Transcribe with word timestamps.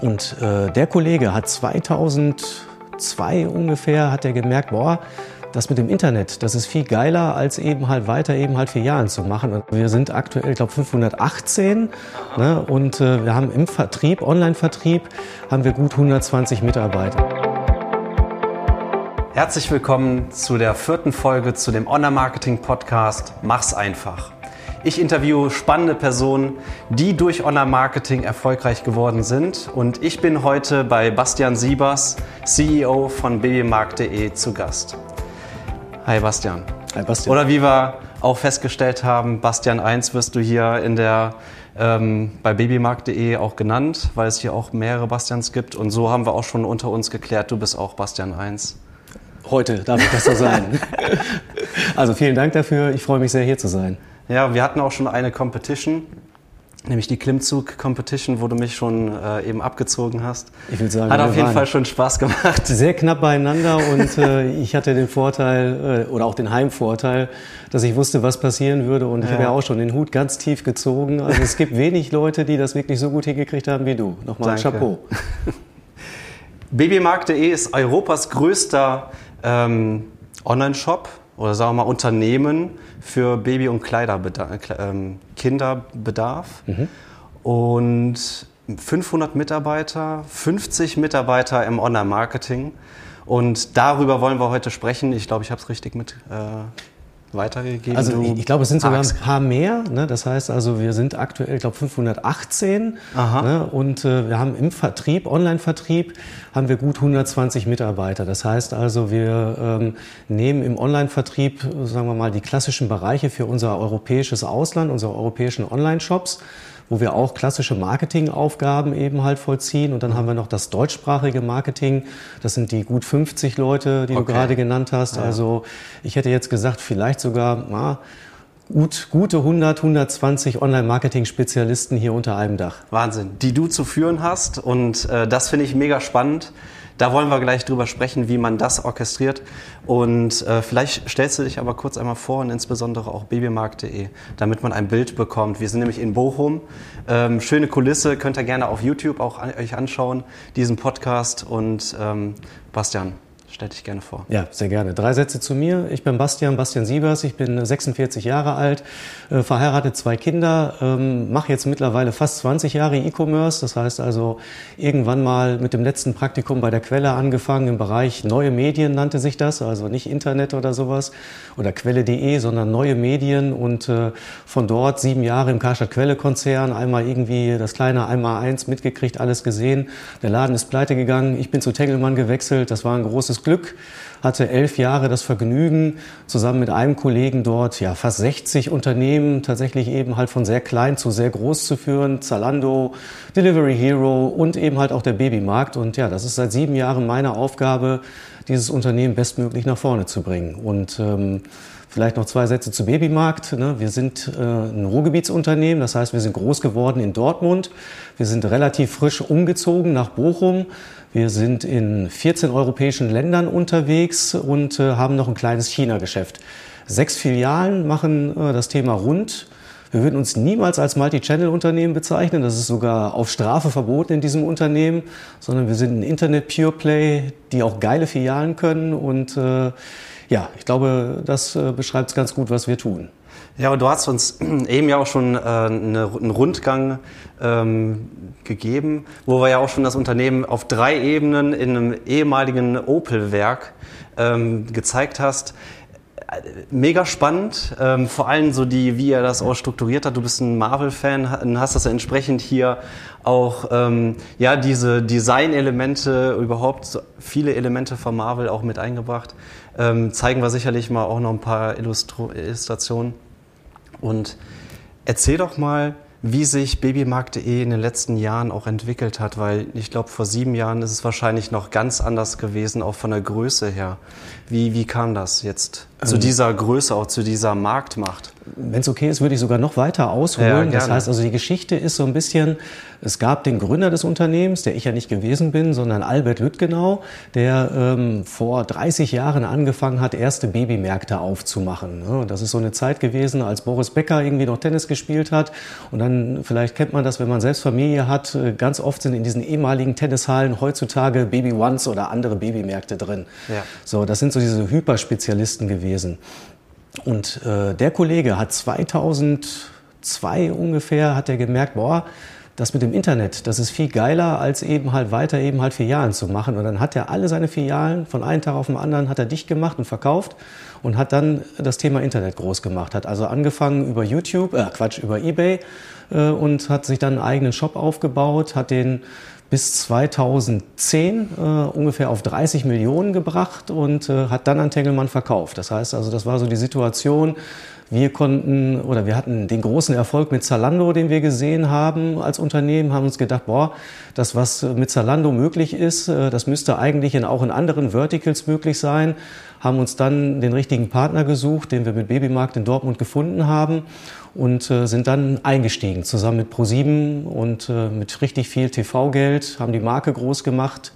Und 0.00 0.36
äh, 0.40 0.70
der 0.70 0.86
Kollege 0.86 1.34
hat 1.34 1.48
2002 1.48 3.46
ungefähr, 3.48 4.10
hat 4.10 4.24
er 4.24 4.32
gemerkt, 4.32 4.70
boah, 4.70 4.98
das 5.52 5.68
mit 5.68 5.78
dem 5.78 5.90
Internet, 5.90 6.42
das 6.42 6.54
ist 6.54 6.66
viel 6.66 6.84
geiler, 6.84 7.36
als 7.36 7.58
eben 7.58 7.88
halt 7.88 8.06
weiter 8.06 8.34
eben 8.34 8.56
halt 8.56 8.70
Filialen 8.70 9.08
zu 9.08 9.22
machen. 9.22 9.52
Und 9.52 9.64
wir 9.70 9.88
sind 9.90 10.12
aktuell, 10.12 10.50
ich 10.50 10.56
glaube, 10.56 10.72
518 10.72 11.90
ne? 12.38 12.64
und 12.66 13.00
äh, 13.00 13.24
wir 13.24 13.34
haben 13.34 13.52
im 13.52 13.66
Vertrieb, 13.66 14.22
Online-Vertrieb, 14.22 15.02
haben 15.50 15.64
wir 15.64 15.72
gut 15.72 15.92
120 15.92 16.62
Mitarbeiter. 16.62 17.28
Herzlich 19.34 19.70
willkommen 19.70 20.30
zu 20.30 20.58
der 20.58 20.74
vierten 20.74 21.12
Folge 21.12 21.54
zu 21.54 21.70
dem 21.70 21.86
Online-Marketing-Podcast 21.86 23.34
Mach's 23.42 23.74
einfach. 23.74 24.32
Ich 24.84 25.00
interviewe 25.00 25.48
spannende 25.52 25.94
Personen, 25.94 26.54
die 26.90 27.16
durch 27.16 27.44
Online-Marketing 27.44 28.24
erfolgreich 28.24 28.82
geworden 28.82 29.22
sind. 29.22 29.70
Und 29.72 30.02
ich 30.02 30.20
bin 30.20 30.42
heute 30.42 30.82
bei 30.82 31.12
Bastian 31.12 31.54
Siebers, 31.54 32.16
CEO 32.44 33.08
von 33.08 33.40
babymarkt.de, 33.40 34.32
zu 34.32 34.52
Gast. 34.52 34.96
Hi 36.04 36.18
Bastian. 36.18 36.64
Hi 36.96 37.04
Bastian. 37.04 37.32
Oder 37.32 37.46
wie 37.46 37.62
wir 37.62 37.98
auch 38.20 38.38
festgestellt 38.38 39.04
haben, 39.04 39.40
Bastian 39.40 39.78
1 39.78 40.14
wirst 40.14 40.34
du 40.34 40.40
hier 40.40 40.82
in 40.82 40.96
der, 40.96 41.36
ähm, 41.78 42.32
bei 42.42 42.52
babymarkt.de 42.52 43.36
auch 43.36 43.54
genannt, 43.54 44.10
weil 44.16 44.26
es 44.26 44.40
hier 44.40 44.52
auch 44.52 44.72
mehrere 44.72 45.06
Bastians 45.06 45.52
gibt. 45.52 45.76
Und 45.76 45.92
so 45.92 46.10
haben 46.10 46.26
wir 46.26 46.32
auch 46.32 46.44
schon 46.44 46.64
unter 46.64 46.88
uns 46.88 47.12
geklärt, 47.12 47.52
du 47.52 47.56
bist 47.56 47.78
auch 47.78 47.94
Bastian 47.94 48.32
1. 48.32 48.80
Heute 49.48 49.78
darf 49.84 50.02
ich 50.02 50.10
das 50.10 50.24
so 50.24 50.34
sein. 50.34 50.80
also 51.96 52.14
vielen 52.14 52.34
Dank 52.34 52.52
dafür. 52.52 52.90
Ich 52.90 53.02
freue 53.04 53.20
mich 53.20 53.30
sehr, 53.30 53.44
hier 53.44 53.58
zu 53.58 53.68
sein. 53.68 53.96
Ja, 54.28 54.54
wir 54.54 54.62
hatten 54.62 54.80
auch 54.80 54.92
schon 54.92 55.06
eine 55.06 55.30
Competition, 55.30 56.06
nämlich 56.86 57.06
die 57.06 57.16
Klimmzug-Competition, 57.16 58.40
wo 58.40 58.48
du 58.48 58.56
mich 58.56 58.74
schon 58.74 59.12
äh, 59.14 59.42
eben 59.48 59.60
abgezogen 59.60 60.22
hast. 60.22 60.52
Ich 60.70 60.78
will 60.78 60.90
sagen, 60.90 61.12
Hat 61.12 61.20
auf 61.20 61.36
jeden 61.36 61.52
Fall 61.52 61.66
schon 61.66 61.84
Spaß 61.84 62.18
gemacht. 62.18 62.66
Sehr 62.66 62.94
knapp 62.94 63.20
beieinander 63.20 63.78
und 63.92 64.18
äh, 64.18 64.50
ich 64.60 64.74
hatte 64.74 64.94
den 64.94 65.08
Vorteil 65.08 66.06
äh, 66.08 66.10
oder 66.10 66.24
auch 66.26 66.34
den 66.34 66.50
Heimvorteil, 66.50 67.28
dass 67.70 67.82
ich 67.82 67.94
wusste, 67.96 68.22
was 68.22 68.40
passieren 68.40 68.86
würde 68.86 69.06
und 69.06 69.24
ich 69.24 69.30
habe 69.30 69.42
ja 69.42 69.50
auch 69.50 69.62
schon 69.62 69.78
den 69.78 69.92
Hut 69.92 70.12
ganz 70.12 70.38
tief 70.38 70.64
gezogen. 70.64 71.20
Also 71.20 71.42
es 71.42 71.56
gibt 71.56 71.76
wenig 71.76 72.12
Leute, 72.12 72.44
die 72.44 72.56
das 72.56 72.74
wirklich 72.74 72.98
so 72.98 73.10
gut 73.10 73.24
hingekriegt 73.24 73.68
haben 73.68 73.86
wie 73.86 73.94
du. 73.94 74.16
Nochmal 74.24 74.56
Danke. 74.56 74.62
Chapeau. 74.62 74.98
Babymarkt.de 76.70 77.48
ist 77.50 77.74
Europas 77.74 78.30
größter 78.30 79.10
ähm, 79.42 80.04
Online-Shop 80.44 81.08
oder 81.36 81.54
sagen 81.54 81.70
wir 81.70 81.84
mal 81.84 81.88
Unternehmen 81.88 82.70
für 83.00 83.36
Baby- 83.36 83.68
und 83.68 83.82
Kleiderbedarf, 83.82 84.60
ähm, 84.78 85.18
Kinderbedarf. 85.36 86.62
Mhm. 86.66 86.88
Und 87.42 88.46
500 88.76 89.34
Mitarbeiter, 89.34 90.24
50 90.28 90.96
Mitarbeiter 90.96 91.66
im 91.66 91.78
Online-Marketing. 91.78 92.72
Und 93.24 93.76
darüber 93.76 94.20
wollen 94.20 94.38
wir 94.38 94.50
heute 94.50 94.70
sprechen. 94.70 95.12
Ich 95.12 95.26
glaube, 95.26 95.44
ich 95.44 95.50
habe 95.50 95.60
es 95.60 95.68
richtig 95.68 95.94
mit 95.94 96.16
äh, 96.30 96.64
weitergegeben. 97.34 97.96
Also 97.96 98.20
ich, 98.22 98.38
ich 98.38 98.46
glaube, 98.46 98.62
es 98.62 98.68
sind 98.68 98.80
sogar 98.80 99.00
ein 99.00 99.16
paar 99.22 99.40
mehr. 99.40 99.84
Ne? 99.90 100.06
Das 100.06 100.26
heißt 100.26 100.50
also, 100.50 100.80
wir 100.80 100.92
sind 100.92 101.18
aktuell, 101.18 101.54
ich 101.54 101.60
glaube, 101.60 101.76
518. 101.76 102.98
Aha. 103.14 103.42
Ne? 103.42 103.66
Und 103.66 104.04
äh, 104.04 104.28
wir 104.28 104.38
haben 104.38 104.56
im 104.56 104.70
Vertrieb, 104.70 105.26
Online-Vertrieb, 105.26 106.14
haben 106.54 106.68
wir 106.68 106.76
gut 106.76 106.96
120 106.96 107.66
Mitarbeiter. 107.66 108.24
Das 108.24 108.44
heißt 108.44 108.74
also, 108.74 109.10
wir 109.10 109.56
ähm, 109.60 109.96
nehmen 110.28 110.62
im 110.62 110.78
Online-Vertrieb, 110.78 111.60
sagen 111.84 112.06
wir 112.06 112.14
mal, 112.14 112.30
die 112.30 112.40
klassischen 112.40 112.88
Bereiche 112.88 113.30
für 113.30 113.46
unser 113.46 113.78
europäisches 113.78 114.44
Ausland, 114.44 114.90
unsere 114.90 115.14
europäischen 115.14 115.70
Online-Shops 115.70 116.40
wo 116.92 117.00
wir 117.00 117.14
auch 117.14 117.32
klassische 117.32 117.74
Marketingaufgaben 117.74 118.94
eben 118.94 119.24
halt 119.24 119.38
vollziehen. 119.38 119.94
Und 119.94 120.02
dann 120.02 120.12
haben 120.12 120.26
wir 120.26 120.34
noch 120.34 120.46
das 120.46 120.68
deutschsprachige 120.68 121.40
Marketing. 121.40 122.02
Das 122.42 122.52
sind 122.52 122.70
die 122.70 122.84
gut 122.84 123.06
50 123.06 123.56
Leute, 123.56 124.04
die 124.04 124.12
Okay. 124.12 124.20
du 124.26 124.32
gerade 124.32 124.56
genannt 124.56 124.92
hast. 124.92 125.16
Also 125.16 125.64
ich 126.02 126.16
hätte 126.16 126.28
jetzt 126.28 126.50
gesagt, 126.50 126.82
vielleicht 126.82 127.18
sogar 127.18 127.64
na, 127.70 127.98
gut, 128.70 129.08
gute 129.10 129.38
100, 129.38 129.78
120 129.78 130.60
Online-Marketing-Spezialisten 130.60 131.96
hier 131.96 132.12
unter 132.12 132.36
einem 132.36 132.58
Dach. 132.58 132.76
Wahnsinn, 132.90 133.38
die 133.40 133.54
du 133.54 133.68
zu 133.68 133.84
führen 133.86 134.22
hast. 134.22 134.58
Und 134.58 135.08
äh, 135.08 135.26
das 135.26 135.48
finde 135.48 135.64
ich 135.64 135.74
mega 135.74 135.98
spannend. 135.98 136.52
Da 137.02 137.12
wollen 137.12 137.30
wir 137.30 137.40
gleich 137.40 137.64
drüber 137.64 137.88
sprechen, 137.88 138.28
wie 138.28 138.38
man 138.38 138.58
das 138.58 138.84
orchestriert. 138.84 139.42
Und 139.86 140.46
äh, 140.46 140.62
vielleicht 140.62 141.10
stellst 141.10 141.36
du 141.36 141.42
dich 141.42 141.58
aber 141.58 141.74
kurz 141.74 141.98
einmal 141.98 142.14
vor 142.14 142.38
und 142.38 142.50
insbesondere 142.50 143.12
auch 143.12 143.24
babymarkt.de, 143.24 144.06
damit 144.36 144.62
man 144.62 144.72
ein 144.72 144.86
Bild 144.86 145.16
bekommt. 145.16 145.58
Wir 145.58 145.68
sind 145.68 145.80
nämlich 145.80 145.98
in 145.98 146.14
Bochum. 146.14 146.60
Ähm, 147.08 147.40
schöne 147.40 147.66
Kulisse, 147.66 148.16
könnt 148.16 148.36
ihr 148.36 148.44
gerne 148.44 148.68
auf 148.68 148.84
YouTube 148.84 149.18
auch 149.18 149.40
an, 149.40 149.52
euch 149.58 149.76
anschauen, 149.76 150.22
diesen 150.54 150.76
Podcast. 150.76 151.42
Und 151.42 151.96
ähm, 152.00 152.36
Bastian, 152.72 153.14
stell 153.52 153.68
dich 153.68 153.84
gerne 153.84 154.00
vor. 154.00 154.24
Ja, 154.28 154.46
sehr 154.50 154.68
gerne. 154.68 154.94
Drei 154.94 155.12
Sätze 155.12 155.38
zu 155.38 155.54
mir. 155.54 155.88
Ich 155.90 156.02
bin 156.02 156.18
Bastian, 156.18 156.56
Bastian 156.56 156.86
Siebers. 156.86 157.22
Ich 157.24 157.36
bin 157.36 157.64
46 157.64 158.24
Jahre 158.24 158.54
alt, 158.54 158.82
äh, 159.30 159.42
verheiratet, 159.42 159.96
zwei 159.96 160.16
Kinder, 160.16 160.74
ähm, 160.80 161.30
mache 161.32 161.52
jetzt 161.52 161.66
mittlerweile 161.66 162.12
fast 162.12 162.38
20 162.38 162.72
Jahre 162.72 162.96
E-Commerce. 162.96 163.60
Das 163.60 163.76
heißt 163.76 164.00
also 164.00 164.38
irgendwann 164.76 165.22
mal 165.22 165.58
mit 165.58 165.74
dem 165.74 165.84
letzten 165.84 166.14
Praktikum 166.14 166.60
bei 166.60 166.70
der 166.70 166.80
Quelle 166.80 167.12
angefangen 167.12 167.68
im 167.68 167.78
Bereich 167.78 168.24
neue 168.24 168.50
Medien 168.50 168.94
nannte 168.94 169.18
sich 169.18 169.36
das, 169.36 169.60
also 169.60 169.88
nicht 169.88 170.08
Internet 170.08 170.54
oder 170.54 170.72
sowas 170.72 171.12
oder 171.56 171.72
Quelle.de, 171.72 172.38
sondern 172.38 172.70
neue 172.70 172.94
Medien 172.94 173.52
und 173.52 173.88
äh, 173.88 174.12
von 174.46 174.66
dort 174.66 175.00
sieben 175.00 175.22
Jahre 175.22 175.50
im 175.50 175.58
Karstadt 175.58 175.90
Quelle 175.90 176.16
Konzern, 176.16 176.72
einmal 176.72 177.06
irgendwie 177.06 177.56
das 177.58 177.74
kleine 177.74 178.06
einmal 178.06 178.42
eins 178.42 178.66
mitgekriegt, 178.66 179.20
alles 179.20 179.44
gesehen. 179.44 179.90
Der 180.22 180.30
Laden 180.30 180.54
ist 180.54 180.70
pleite 180.70 180.96
gegangen. 180.96 181.38
Ich 181.38 181.50
bin 181.50 181.60
zu 181.60 181.72
Tengelmann 181.72 182.16
gewechselt. 182.16 182.70
Das 182.70 182.84
war 182.84 182.96
ein 182.96 183.02
großes 183.02 183.41
Glück. 183.42 183.74
Hatte 184.22 184.48
elf 184.48 184.78
Jahre 184.78 185.08
das 185.08 185.22
Vergnügen, 185.22 185.98
zusammen 186.28 186.60
mit 186.60 186.70
einem 186.70 186.94
Kollegen 186.94 187.42
dort 187.42 187.80
ja 187.80 187.96
fast 187.96 188.18
60 188.18 188.70
Unternehmen 188.70 189.42
tatsächlich 189.42 189.88
eben 189.88 190.16
halt 190.16 190.30
von 190.30 190.44
sehr 190.44 190.60
klein 190.60 190.96
zu 190.96 191.10
sehr 191.10 191.30
groß 191.30 191.66
zu 191.66 191.76
führen. 191.76 192.22
Zalando, 192.22 192.94
Delivery 193.34 193.76
Hero 193.76 194.28
und 194.28 194.56
eben 194.56 194.78
halt 194.78 194.92
auch 194.92 195.02
der 195.02 195.14
Babymarkt. 195.14 195.76
Und 195.76 195.96
ja, 195.96 196.08
das 196.08 196.24
ist 196.24 196.36
seit 196.36 196.52
sieben 196.52 196.76
Jahren 196.76 197.06
meine 197.06 197.34
Aufgabe, 197.34 198.00
dieses 198.46 198.70
Unternehmen 198.70 199.16
bestmöglich 199.16 199.66
nach 199.66 199.78
vorne 199.78 200.06
zu 200.06 200.22
bringen. 200.22 200.54
Und 200.54 201.00
ähm, 201.00 201.42
Vielleicht 201.92 202.16
noch 202.16 202.24
zwei 202.24 202.46
Sätze 202.46 202.70
zu 202.70 202.86
Babymarkt. 202.86 203.52
ne? 203.52 203.74
Wir 203.78 203.90
sind 203.90 204.32
äh, 204.34 204.40
ein 204.40 204.86
Ruhrgebietsunternehmen, 204.86 205.78
das 205.78 205.94
heißt, 205.94 206.14
wir 206.14 206.20
sind 206.20 206.32
groß 206.32 206.62
geworden 206.62 207.00
in 207.00 207.12
Dortmund. 207.12 207.70
Wir 208.16 208.24
sind 208.24 208.46
relativ 208.46 208.92
frisch 208.92 209.20
umgezogen 209.20 209.92
nach 209.92 210.08
Bochum. 210.08 210.64
Wir 211.14 211.28
sind 211.28 211.62
in 211.64 212.08
14 212.08 212.50
europäischen 212.50 213.10
Ländern 213.10 213.46
unterwegs 213.46 214.34
und 214.34 214.80
äh, 214.80 214.92
haben 214.92 215.14
noch 215.14 215.28
ein 215.28 215.34
kleines 215.34 215.68
China-Geschäft. 215.68 216.40
Sechs 216.86 217.18
Filialen 217.18 217.86
machen 217.86 218.30
äh, 218.30 218.54
das 218.54 218.68
Thema 218.68 218.94
rund. 218.94 219.46
Wir 219.90 220.02
würden 220.02 220.16
uns 220.16 220.36
niemals 220.36 220.78
als 220.78 220.96
Multi-Channel-Unternehmen 220.96 221.92
bezeichnen. 221.92 222.40
Das 222.40 222.56
ist 222.56 222.66
sogar 222.66 223.12
auf 223.12 223.30
Strafe 223.30 223.70
verboten 223.70 224.14
in 224.14 224.20
diesem 224.22 224.42
Unternehmen, 224.42 225.02
sondern 225.38 225.68
wir 225.68 225.74
sind 225.74 225.98
ein 225.98 226.02
Internet-Pure-Play, 226.02 227.34
die 227.52 227.62
auch 227.62 227.78
geile 227.78 228.06
Filialen 228.06 228.56
können 228.56 228.94
und 228.94 229.36
äh, 229.36 229.70
ja, 230.30 230.48
ich 230.56 230.64
glaube, 230.64 231.22
das 231.26 231.54
äh, 231.56 231.72
beschreibt 231.72 232.08
es 232.08 232.14
ganz 232.14 232.34
gut, 232.34 232.48
was 232.48 232.66
wir 232.68 232.78
tun. 232.78 233.10
Ja, 233.58 233.68
aber 233.68 233.76
du 233.76 233.88
hast 233.88 234.08
uns 234.08 234.40
eben 234.40 234.88
ja 234.88 234.96
auch 234.96 235.06
schon 235.06 235.34
äh, 235.34 235.38
eine, 235.38 236.10
einen 236.18 236.30
Rundgang 236.30 237.00
ähm, 237.40 238.08
gegeben, 238.44 239.04
wo 239.26 239.40
wir 239.40 239.50
ja 239.50 239.58
auch 239.58 239.68
schon 239.68 239.84
das 239.84 239.94
Unternehmen 239.94 240.44
auf 240.44 240.66
drei 240.66 240.98
Ebenen 240.98 241.52
in 241.52 241.76
einem 241.76 241.94
ehemaligen 242.06 242.78
Opel-Werk 242.78 243.74
ähm, 244.16 244.72
gezeigt 244.72 245.20
hast. 245.20 245.54
Äh, 246.16 246.64
Mega 246.70 247.04
spannend, 247.04 247.76
ähm, 247.78 248.08
vor 248.08 248.26
allem 248.26 248.54
so 248.54 248.64
die, 248.64 248.96
wie 248.96 249.12
er 249.12 249.22
das 249.22 249.42
auch 249.42 249.54
strukturiert 249.54 250.06
hat. 250.06 250.16
Du 250.16 250.22
bist 250.22 250.40
ein 250.40 250.56
Marvel-Fan, 250.56 251.60
hast 251.60 251.74
das 251.74 251.84
entsprechend 251.84 252.40
hier 252.40 252.78
auch 253.22 253.66
ähm, 253.70 254.16
ja 254.38 254.56
diese 254.56 255.02
Design-Elemente 255.02 256.38
überhaupt 256.40 257.02
viele 257.18 257.54
Elemente 257.54 257.98
von 257.98 258.16
Marvel 258.16 258.48
auch 258.48 258.62
mit 258.62 258.78
eingebracht. 258.78 259.34
Zeigen 259.74 260.42
wir 260.42 260.50
sicherlich 260.50 260.90
mal 260.90 261.04
auch 261.04 261.18
noch 261.18 261.30
ein 261.30 261.40
paar 261.40 261.78
Illustro 261.78 262.30
Illustrationen. 262.30 263.14
Und 264.02 264.36
erzähl 265.06 265.38
doch 265.38 265.56
mal, 265.56 265.94
wie 266.22 266.44
sich 266.44 266.80
babymarkt.de 266.80 267.62
in 267.62 267.70
den 267.70 267.80
letzten 267.80 268.16
Jahren 268.16 268.52
auch 268.52 268.68
entwickelt 268.68 269.18
hat, 269.18 269.38
weil 269.38 269.66
ich 269.74 269.90
glaube, 269.90 270.08
vor 270.08 270.24
sieben 270.24 270.54
Jahren 270.54 270.80
ist 270.82 270.92
es 270.92 271.04
wahrscheinlich 271.04 271.50
noch 271.50 271.70
ganz 271.70 272.00
anders 272.00 272.38
gewesen, 272.38 272.80
auch 272.80 272.94
von 272.94 273.10
der 273.10 273.20
Größe 273.20 273.68
her. 273.70 273.98
Wie, 274.52 274.74
wie 274.74 274.84
kam 274.84 275.14
das 275.14 275.42
jetzt? 275.42 275.86
zu 276.04 276.18
dieser 276.18 276.52
Größe, 276.52 276.94
auch 276.94 277.06
zu 277.06 277.22
dieser 277.22 277.54
Marktmacht? 277.54 278.32
Wenn 278.56 278.80
es 278.80 278.88
okay 278.88 279.08
ist, 279.08 279.20
würde 279.20 279.36
ich 279.36 279.40
sogar 279.40 279.58
noch 279.58 279.76
weiter 279.76 280.10
ausholen. 280.10 280.72
Ja, 280.72 280.78
das 280.80 280.90
heißt 280.90 281.06
also, 281.06 281.22
die 281.22 281.30
Geschichte 281.30 281.76
ist 281.76 281.94
so 281.94 282.04
ein 282.04 282.12
bisschen, 282.12 282.56
es 283.00 283.20
gab 283.20 283.44
den 283.44 283.60
Gründer 283.60 283.88
des 283.88 284.02
Unternehmens, 284.02 284.62
der 284.62 284.74
ich 284.74 284.84
ja 284.84 284.90
nicht 284.90 285.08
gewesen 285.08 285.52
bin, 285.52 285.74
sondern 285.74 286.02
Albert 286.02 286.40
Lüttgenau, 286.40 287.02
der 287.34 287.70
ähm, 287.72 288.24
vor 288.24 288.64
30 288.64 289.12
Jahren 289.12 289.44
angefangen 289.44 290.00
hat, 290.00 290.14
erste 290.14 290.48
Babymärkte 290.48 291.20
aufzumachen. 291.20 292.02
Ja, 292.08 292.24
das 292.24 292.42
ist 292.42 292.50
so 292.50 292.58
eine 292.58 292.72
Zeit 292.72 292.98
gewesen, 292.98 293.42
als 293.42 293.60
Boris 293.60 293.90
Becker 293.90 294.22
irgendwie 294.22 294.46
noch 294.46 294.58
Tennis 294.58 294.88
gespielt 294.88 295.30
hat. 295.30 295.52
Und 295.92 296.00
dann, 296.00 296.40
vielleicht 296.42 296.74
kennt 296.74 296.92
man 296.92 297.04
das, 297.04 297.20
wenn 297.20 297.28
man 297.28 297.40
selbst 297.40 297.62
Familie 297.62 298.08
hat, 298.08 298.34
äh, 298.34 298.52
ganz 298.52 298.80
oft 298.80 299.02
sind 299.02 299.14
in 299.14 299.22
diesen 299.22 299.42
ehemaligen 299.42 299.94
Tennishallen 299.94 300.60
heutzutage 300.60 301.26
Baby 301.26 301.52
Ones 301.52 301.86
oder 301.86 302.10
andere 302.10 302.34
Babymärkte 302.34 302.96
drin. 302.96 303.26
Ja. 303.48 303.62
So, 303.84 304.04
das 304.04 304.18
sind 304.18 304.32
so 304.32 304.40
diese 304.42 304.70
Hyperspezialisten 304.70 305.68
gewesen. 305.68 306.18
Und 307.04 307.40
äh, 307.44 307.74
der 307.74 307.90
Kollege 307.90 308.38
hat 308.38 308.52
2002 308.52 310.52
ungefähr, 310.52 311.16
hat 311.16 311.28
er 311.28 311.36
gemerkt, 311.36 311.74
boah, 311.74 312.04
das 312.56 312.74
mit 312.74 312.82
dem 312.82 312.92
Internet, 312.92 313.46
das 313.46 313.58
ist 313.58 313.70
viel 313.70 313.88
geiler, 313.88 314.38
als 314.38 314.62
eben 314.62 314.92
halt 314.92 315.10
weiter 315.10 315.38
eben 315.38 315.62
halt 315.62 315.72
Filialen 315.72 316.12
zu 316.12 316.28
machen. 316.28 316.58
Und 316.58 316.64
dann 316.64 316.80
hat 316.80 316.94
er 316.94 317.08
alle 317.08 317.28
seine 317.28 317.48
Filialen 317.48 318.04
von 318.04 318.22
einem 318.22 318.42
Tag 318.42 318.54
auf 318.54 318.66
den 318.66 318.76
anderen 318.76 319.08
hat 319.08 319.18
er 319.18 319.24
dicht 319.24 319.48
gemacht 319.48 319.78
und 319.78 319.86
verkauft 319.86 320.36
und 320.82 320.98
hat 320.98 321.12
dann 321.12 321.40
das 321.56 321.78
Thema 321.78 322.02
Internet 322.02 322.36
groß 322.36 322.60
gemacht. 322.60 322.94
Hat 322.94 323.06
also 323.06 323.26
angefangen 323.26 323.88
über 323.88 324.04
YouTube, 324.04 324.52
äh 324.52 324.66
Quatsch, 324.70 324.98
über 324.98 325.20
Ebay 325.20 325.60
äh, 326.10 326.28
und 326.28 326.68
hat 326.68 326.84
sich 326.84 326.98
dann 326.98 327.14
einen 327.14 327.22
eigenen 327.22 327.52
Shop 327.54 327.74
aufgebaut, 327.74 328.54
hat 328.54 328.70
den 328.70 329.00
bis 329.52 329.74
2010 329.74 331.28
äh, 331.36 331.40
ungefähr 331.42 332.08
auf 332.08 332.22
30 332.22 332.64
Millionen 332.64 333.12
gebracht 333.12 333.70
und 333.70 334.08
äh, 334.08 334.28
hat 334.28 334.46
dann 334.46 334.58
an 334.58 334.70
Tengelmann 334.70 335.08
verkauft. 335.08 335.58
Das 335.58 335.70
heißt 335.70 335.92
also, 335.92 336.10
das 336.10 336.24
war 336.24 336.38
so 336.38 336.46
die 336.46 336.56
Situation, 336.56 337.36
wir 337.90 338.08
konnten 338.10 338.80
oder 338.80 339.04
wir 339.04 339.14
hatten 339.14 339.48
den 339.48 339.60
großen 339.60 339.94
Erfolg 339.94 340.32
mit 340.32 340.42
Zalando, 340.42 340.94
den 340.94 341.10
wir 341.10 341.20
gesehen 341.20 341.68
haben 341.68 342.22
als 342.22 342.38
Unternehmen, 342.38 342.94
haben 342.94 343.04
uns 343.04 343.18
gedacht, 343.18 343.44
boah, 343.44 343.72
das, 344.14 344.34
was 344.34 344.62
mit 344.62 344.88
Zalando 344.88 345.32
möglich 345.32 345.74
ist, 345.74 346.08
äh, 346.08 346.30
das 346.30 346.46
müsste 346.46 346.78
eigentlich 346.78 347.14
in, 347.14 347.26
auch 347.26 347.42
in 347.42 347.50
anderen 347.50 347.90
Verticals 347.90 348.46
möglich 348.46 348.78
sein. 348.78 349.16
Haben 349.60 349.78
uns 349.78 349.96
dann 349.96 350.40
den 350.40 350.54
richtigen 350.54 350.88
Partner 350.88 351.24
gesucht, 351.24 351.72
den 351.72 351.84
wir 351.84 351.92
mit 351.92 352.08
Babymarkt 352.08 352.56
in 352.56 352.64
Dortmund 352.64 352.98
gefunden 352.98 353.46
haben 353.46 353.82
und 354.34 354.70
äh, 354.70 354.86
sind 354.86 355.06
dann 355.06 355.40
eingestiegen, 355.44 356.04
zusammen 356.04 356.38
mit 356.38 356.50
ProSieben 356.50 357.26
und 357.26 357.68
äh, 357.68 357.88
mit 357.88 358.20
richtig 358.22 358.48
viel 358.48 358.70
TV-Geld, 358.70 359.56
haben 359.58 359.72
die 359.72 359.80
Marke 359.80 360.12
groß 360.12 360.44
gemacht 360.44 360.92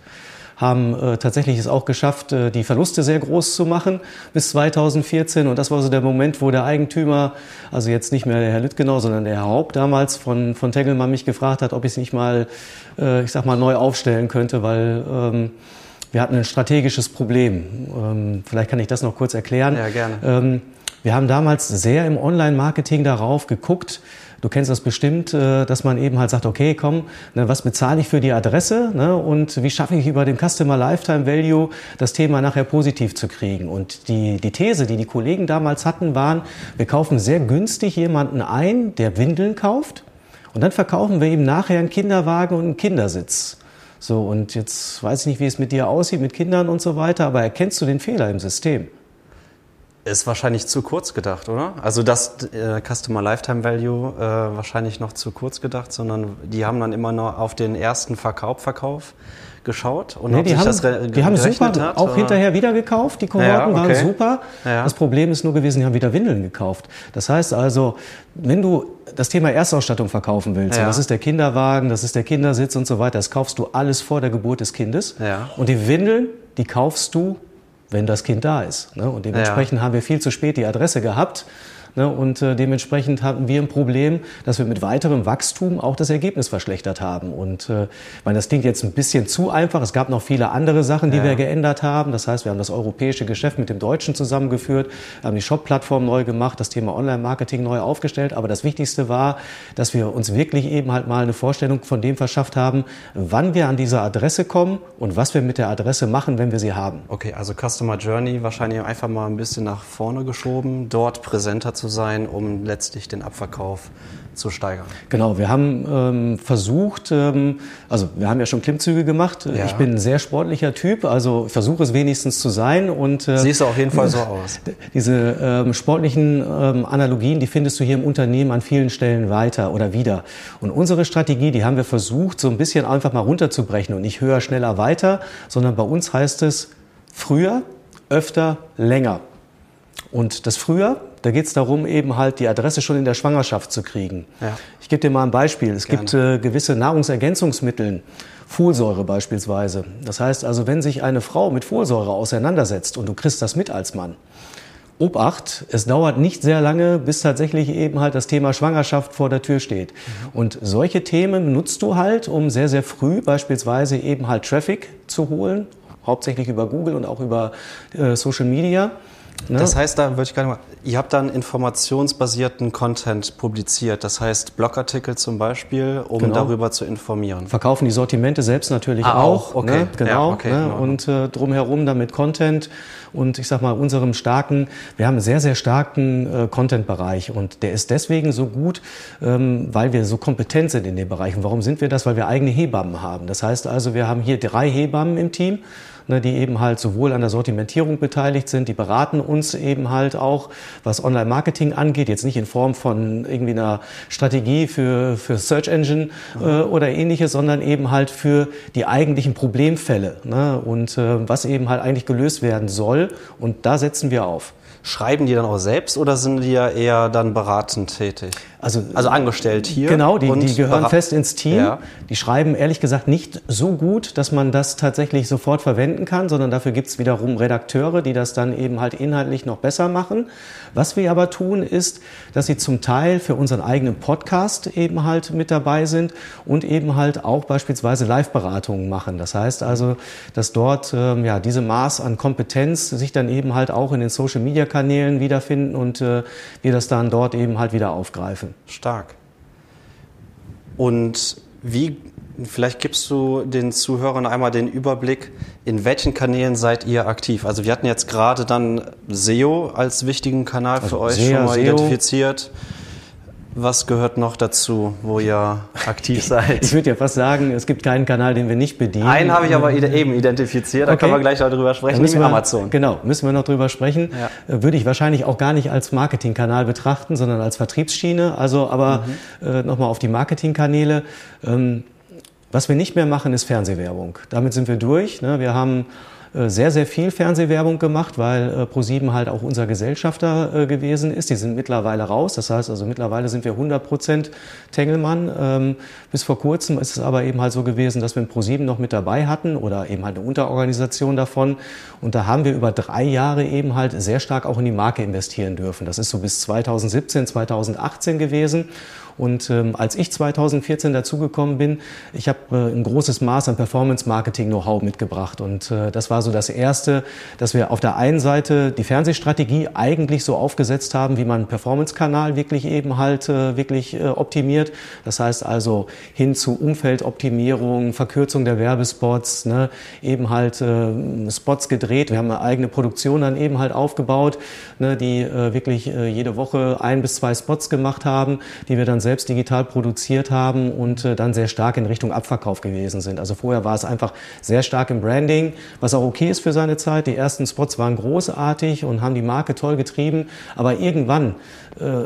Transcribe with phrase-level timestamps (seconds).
[0.56, 4.00] haben äh, tatsächlich es auch geschafft, äh, die Verluste sehr groß zu machen
[4.32, 5.46] bis 2014.
[5.46, 7.34] Und das war so der Moment, wo der Eigentümer,
[7.70, 11.10] also jetzt nicht mehr der Herr Lüttgenau, sondern der Herr Haupt damals von, von Tengelmann
[11.10, 12.46] mich gefragt hat, ob ich es nicht mal,
[12.98, 15.50] äh, ich sag mal, neu aufstellen könnte, weil ähm,
[16.12, 17.64] wir hatten ein strategisches Problem.
[17.94, 19.76] Ähm, vielleicht kann ich das noch kurz erklären.
[19.76, 20.14] Ja, gerne.
[20.24, 20.62] Ähm,
[21.06, 24.00] wir haben damals sehr im Online-Marketing darauf geguckt,
[24.42, 27.04] Du kennst das bestimmt, äh, dass man eben halt sagt, okay, komm,
[27.34, 30.76] ne, was bezahle ich für die Adresse ne, und wie schaffe ich über den Customer
[30.76, 33.68] Lifetime Value das Thema nachher positiv zu kriegen.
[33.68, 36.42] Und die, die These, die die Kollegen damals hatten, waren,
[36.76, 40.04] wir kaufen sehr günstig jemanden ein, der Windeln kauft
[40.52, 43.56] und dann verkaufen wir ihm nachher einen Kinderwagen und einen Kindersitz.
[43.98, 46.94] So, und jetzt weiß ich nicht, wie es mit dir aussieht, mit Kindern und so
[46.94, 48.88] weiter, aber erkennst du den Fehler im System?
[50.06, 51.72] Ist wahrscheinlich zu kurz gedacht, oder?
[51.82, 56.78] Also das äh, Customer Lifetime Value äh, wahrscheinlich noch zu kurz gedacht, sondern die haben
[56.78, 59.14] dann immer noch auf den ersten Verkauf, Verkauf
[59.64, 62.14] geschaut und nee, die, haben, die haben super hat, auch oder?
[62.14, 63.20] hinterher wieder gekauft.
[63.20, 63.74] Die Kohorten ja, okay.
[63.74, 64.40] waren super.
[64.64, 64.84] Ja.
[64.84, 66.88] Das Problem ist nur gewesen, die haben wieder Windeln gekauft.
[67.12, 67.96] Das heißt also,
[68.36, 68.86] wenn du
[69.16, 70.86] das Thema Erstausstattung verkaufen willst, ja.
[70.86, 74.00] das ist der Kinderwagen, das ist der Kindersitz und so weiter, das kaufst du alles
[74.02, 75.16] vor der Geburt des Kindes.
[75.56, 76.28] Und die Windeln,
[76.58, 77.36] die kaufst du
[77.90, 78.96] wenn das Kind da ist.
[78.96, 79.08] Ne?
[79.08, 79.84] Und dementsprechend ja.
[79.84, 81.46] haben wir viel zu spät die Adresse gehabt.
[81.96, 82.08] Ne?
[82.08, 86.48] Und äh, dementsprechend hatten wir ein Problem, dass wir mit weiterem Wachstum auch das Ergebnis
[86.48, 87.32] verschlechtert haben.
[87.32, 87.88] Und äh,
[88.22, 89.82] weil das klingt jetzt ein bisschen zu einfach.
[89.82, 91.24] Es gab noch viele andere Sachen, die ja.
[91.24, 92.12] wir geändert haben.
[92.12, 94.90] Das heißt, wir haben das europäische Geschäft mit dem deutschen zusammengeführt,
[95.24, 98.34] haben die Shop-Plattform neu gemacht, das Thema Online-Marketing neu aufgestellt.
[98.34, 99.38] Aber das Wichtigste war,
[99.74, 102.84] dass wir uns wirklich eben halt mal eine Vorstellung von dem verschafft haben,
[103.14, 106.58] wann wir an diese Adresse kommen und was wir mit der Adresse machen, wenn wir
[106.58, 107.00] sie haben.
[107.08, 111.85] Okay, also Customer Journey wahrscheinlich einfach mal ein bisschen nach vorne geschoben, dort präsenter zu
[111.88, 113.90] sein, um letztlich den Abverkauf
[114.36, 114.84] zu steigern.
[115.08, 119.46] Genau, wir haben ähm, versucht, ähm, also wir haben ja schon Klimmzüge gemacht.
[119.46, 119.64] Ja.
[119.64, 122.90] Ich bin ein sehr sportlicher Typ, also versuche es wenigstens zu sein.
[122.90, 124.60] Und, äh, Siehst du auf jeden Fall so aus.
[124.94, 129.72] Diese ähm, sportlichen ähm, Analogien, die findest du hier im Unternehmen an vielen Stellen weiter
[129.72, 130.24] oder wieder.
[130.60, 134.20] Und unsere Strategie, die haben wir versucht, so ein bisschen einfach mal runterzubrechen und nicht
[134.20, 136.70] höher, schneller, weiter, sondern bei uns heißt es
[137.12, 137.62] früher,
[138.10, 139.20] öfter, länger.
[140.12, 143.72] Und das früher, da geht es darum, eben halt die Adresse schon in der Schwangerschaft
[143.72, 144.26] zu kriegen.
[144.40, 144.56] Ja.
[144.80, 145.72] Ich gebe dir mal ein Beispiel.
[145.72, 146.00] Es Gerne.
[146.00, 148.02] gibt äh, gewisse Nahrungsergänzungsmittel,
[148.46, 149.84] Folsäure beispielsweise.
[150.04, 153.70] Das heißt also, wenn sich eine Frau mit Folsäure auseinandersetzt und du kriegst das mit
[153.70, 154.16] als Mann,
[154.98, 159.42] Obacht, es dauert nicht sehr lange, bis tatsächlich eben halt das Thema Schwangerschaft vor der
[159.42, 159.92] Tür steht.
[159.92, 160.28] Mhm.
[160.32, 165.28] Und solche Themen nutzt du halt, um sehr, sehr früh beispielsweise eben halt Traffic zu
[165.28, 165.66] holen,
[166.06, 167.52] hauptsächlich über Google und auch über
[167.92, 168.92] äh, Social Media.
[169.48, 169.58] Ne?
[169.58, 174.56] Das heißt, da würde ich gerne mal, ihr habt dann informationsbasierten Content publiziert, das heißt
[174.56, 176.34] Blogartikel zum Beispiel, um genau.
[176.34, 177.46] darüber zu informieren.
[177.46, 179.54] Verkaufen die Sortimente selbst natürlich ah, auch.
[179.54, 179.80] Okay.
[179.80, 179.88] Ne?
[179.96, 180.10] Genau.
[180.10, 180.50] Ja, okay.
[180.50, 180.74] Ne?
[180.74, 182.70] Und äh, drumherum dann mit Content
[183.16, 187.62] und ich sag mal unserem starken, wir haben einen sehr, sehr starken äh, Content-Bereich und
[187.62, 188.82] der ist deswegen so gut,
[189.22, 191.36] ähm, weil wir so kompetent sind in dem Bereich.
[191.36, 192.06] Und warum sind wir das?
[192.06, 193.26] Weil wir eigene Hebammen haben.
[193.26, 195.60] Das heißt also, wir haben hier drei Hebammen im Team
[196.08, 200.16] ne, die eben halt sowohl an der Sortimentierung beteiligt sind, die beraten uns eben halt
[200.16, 200.50] auch,
[200.84, 206.08] was Online-Marketing angeht, jetzt nicht in Form von irgendwie einer Strategie für, für Search Engine
[206.40, 211.68] äh, oder ähnliches, sondern eben halt für die eigentlichen Problemfälle ne, und äh, was eben
[211.68, 213.05] halt eigentlich gelöst werden soll
[213.38, 214.52] und da setzen wir auf.
[214.82, 218.30] schreiben die dann auch selbst oder sind die ja eher dann beratend tätig?
[218.66, 219.88] Also, also angestellt hier?
[219.88, 221.58] Genau, die, die gehören fest ins Team.
[221.58, 221.78] Ja.
[222.08, 226.50] Die schreiben ehrlich gesagt nicht so gut, dass man das tatsächlich sofort verwenden kann, sondern
[226.50, 230.26] dafür gibt es wiederum Redakteure, die das dann eben halt inhaltlich noch besser machen.
[230.74, 232.00] Was wir aber tun, ist,
[232.34, 236.12] dass sie zum Teil für unseren eigenen Podcast eben halt mit dabei sind
[236.44, 239.16] und eben halt auch beispielsweise Live-Beratungen machen.
[239.16, 239.96] Das heißt also,
[240.34, 244.08] dass dort ähm, ja diese Maß an Kompetenz sich dann eben halt auch in den
[244.08, 246.24] Social-Media-Kanälen wiederfinden und äh,
[246.62, 248.55] wir das dann dort eben halt wieder aufgreifen.
[248.66, 249.14] Stark.
[250.76, 251.96] Und wie,
[252.44, 255.32] vielleicht gibst du den Zuhörern einmal den Überblick,
[255.64, 257.44] in welchen Kanälen seid ihr aktiv?
[257.44, 261.44] Also wir hatten jetzt gerade dann SEO als wichtigen Kanal also für euch SEO, schon
[261.44, 261.62] mal SEO.
[261.62, 262.50] identifiziert.
[263.58, 266.62] Was gehört noch dazu, wo ihr aktiv seid?
[266.62, 269.06] Ich würde ja fast sagen, es gibt keinen Kanal, den wir nicht bedienen.
[269.06, 271.00] Einen habe ich aber eben identifiziert, da okay.
[271.00, 272.68] können wir gleich darüber sprechen, müssen wir, Amazon.
[272.68, 274.10] Genau, müssen wir noch drüber sprechen.
[274.12, 274.54] Ja.
[274.54, 278.36] Äh, würde ich wahrscheinlich auch gar nicht als Marketingkanal betrachten, sondern als Vertriebsschiene.
[278.36, 279.04] Also aber
[279.40, 279.48] mhm.
[279.48, 281.02] äh, nochmal auf die Marketingkanäle.
[281.42, 281.84] Ähm,
[282.52, 284.18] was wir nicht mehr machen, ist Fernsehwerbung.
[284.28, 285.22] Damit sind wir durch.
[285.22, 285.40] Ne?
[285.40, 285.86] Wir haben
[286.48, 291.30] sehr, sehr viel Fernsehwerbung gemacht, weil äh, ProSieben halt auch unser Gesellschafter äh, gewesen ist.
[291.30, 292.34] Die sind mittlerweile raus.
[292.34, 294.30] Das heißt also, mittlerweile sind wir 100 Prozent
[294.70, 295.30] Tengelmann.
[295.38, 295.76] Ähm,
[296.12, 298.92] bis vor kurzem ist es aber eben halt so gewesen, dass wir ProSieben noch mit
[298.92, 301.56] dabei hatten oder eben halt eine Unterorganisation davon.
[302.02, 305.02] Und da haben wir über drei Jahre eben halt sehr stark auch in die Marke
[305.02, 305.86] investieren dürfen.
[305.86, 308.68] Das ist so bis 2017, 2018 gewesen.
[309.18, 311.78] Und ähm, als ich 2014 dazugekommen bin,
[312.12, 315.40] ich habe äh, ein großes Maß an Performance-Marketing-Know-how mitgebracht.
[315.40, 317.02] Und äh, das war so das Erste,
[317.38, 321.46] dass wir auf der einen Seite die Fernsehstrategie eigentlich so aufgesetzt haben, wie man einen
[321.46, 324.72] Performance-Kanal wirklich eben halt äh, wirklich äh, optimiert.
[325.04, 329.70] Das heißt also hin zu Umfeldoptimierung, Verkürzung der Werbespots, ne,
[330.02, 332.10] eben halt äh, Spots gedreht.
[332.10, 334.38] Wir haben eine eigene Produktion dann eben halt aufgebaut,
[334.78, 338.84] ne, die äh, wirklich äh, jede Woche ein bis zwei Spots gemacht haben, die wir
[338.84, 343.20] dann selbst digital produziert haben und äh, dann sehr stark in Richtung Abverkauf gewesen sind.
[343.20, 346.76] Also vorher war es einfach sehr stark im Branding, was auch okay ist für seine
[346.76, 347.06] Zeit.
[347.06, 351.36] Die ersten Spots waren großartig und haben die Marke toll getrieben, aber irgendwann